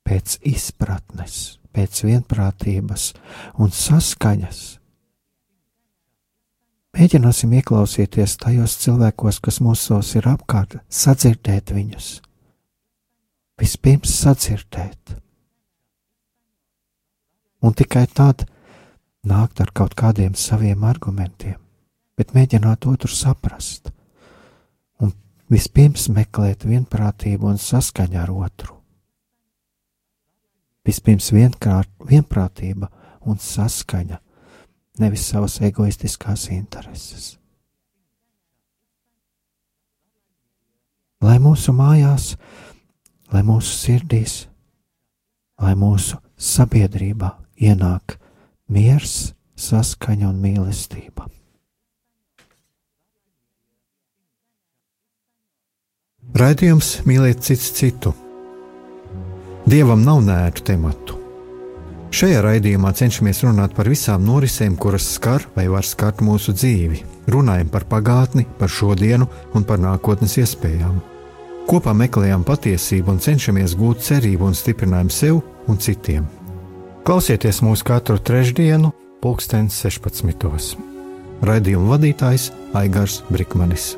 pēc 0.06 0.40
izpratnes, 0.46 1.58
pēc 1.72 2.02
vienprātības 2.06 3.12
un 3.62 3.72
saskaņas 3.74 4.66
Mēģināsim 6.96 7.50
ieklausīties 7.58 8.38
tajos 8.40 8.78
cilvēkos, 8.80 9.36
kas 9.44 9.58
mūsos 9.60 10.14
ir 10.16 10.30
apkārt, 10.30 10.78
sadzirdēt 10.88 11.74
viņus. 11.76 12.06
Vispirms 13.56 14.12
sadzirdēt, 14.12 15.14
un 17.64 17.72
tikai 17.72 18.04
tad 18.12 18.44
nākt 19.24 19.62
ar 19.64 19.72
kaut 19.72 19.96
kādiem 19.96 20.34
saviem 20.36 20.84
argumentiem, 20.84 21.56
bet 22.20 22.34
mēģināt 22.36 22.84
otru 22.86 23.08
saprast, 23.08 23.88
un 25.00 25.14
vispirms 25.48 26.10
meklēt 26.12 26.68
vienprātību 26.68 27.48
un 27.48 27.56
saskaņu 27.56 28.20
ar 28.20 28.34
otru. 28.34 28.76
Vispirms 30.86 31.32
vienkārt, 31.32 31.90
vienprātība 32.06 32.92
un 33.26 33.40
saskaņa 33.42 34.20
nevis 35.00 35.24
savas 35.32 35.58
egoistiskās 35.64 36.46
intereses. 36.52 37.34
Lai 41.24 41.38
mūsu 41.42 41.72
mājās, 41.74 42.34
lai 43.32 43.42
mūsu 43.46 43.72
sirdīs, 43.72 44.36
lai 45.62 45.74
mūsu 45.78 46.20
sabiedrībā 46.36 47.32
ienāk 47.62 48.18
miers, 48.68 49.32
saskaņa 49.56 50.30
un 50.30 50.40
mīlestība. 50.42 51.28
Raidījums 56.36 56.98
mīlēt 57.08 57.46
cits 57.46 57.70
citu. 57.78 58.12
Dievam 59.66 60.02
nav 60.04 60.20
nērtu 60.26 60.66
tematu 60.68 61.16
Šajā 62.16 62.38
raidījumā 62.40 62.92
cenšamies 62.96 63.42
runāt 63.44 63.74
par 63.76 63.90
visām 63.92 64.22
norisēm, 64.24 64.76
kuras 64.80 65.04
skar 65.18 65.42
vai 65.56 65.66
var 65.68 65.84
skart 65.84 66.22
mūsu 66.24 66.54
dzīvi. 66.56 67.02
Runājam 67.28 67.68
par 67.74 67.84
pagātni, 67.90 68.46
par 68.56 68.72
šodienu 68.72 69.26
un 69.52 69.66
par 69.68 69.82
nākotnes 69.82 70.38
iespējām. 70.40 71.15
Kopā 71.66 71.90
meklējam 71.98 72.44
patiesību 72.46 73.16
un 73.16 73.16
cenšamies 73.22 73.74
gūt 73.74 74.04
cerību 74.06 74.46
un 74.46 74.54
stiprinājumu 74.54 75.10
sev 75.10 75.40
un 75.66 75.80
citiem. 75.82 76.28
Klausieties 77.06 77.58
mūsu 77.66 77.88
katru 77.90 78.20
trešdienu, 78.22 78.92
pulksten 79.22 79.66
16. 79.74 80.78
Raidījuma 81.42 81.96
vadītājs 81.96 82.52
Aigars 82.78 83.20
Brikmanis. 83.30 83.96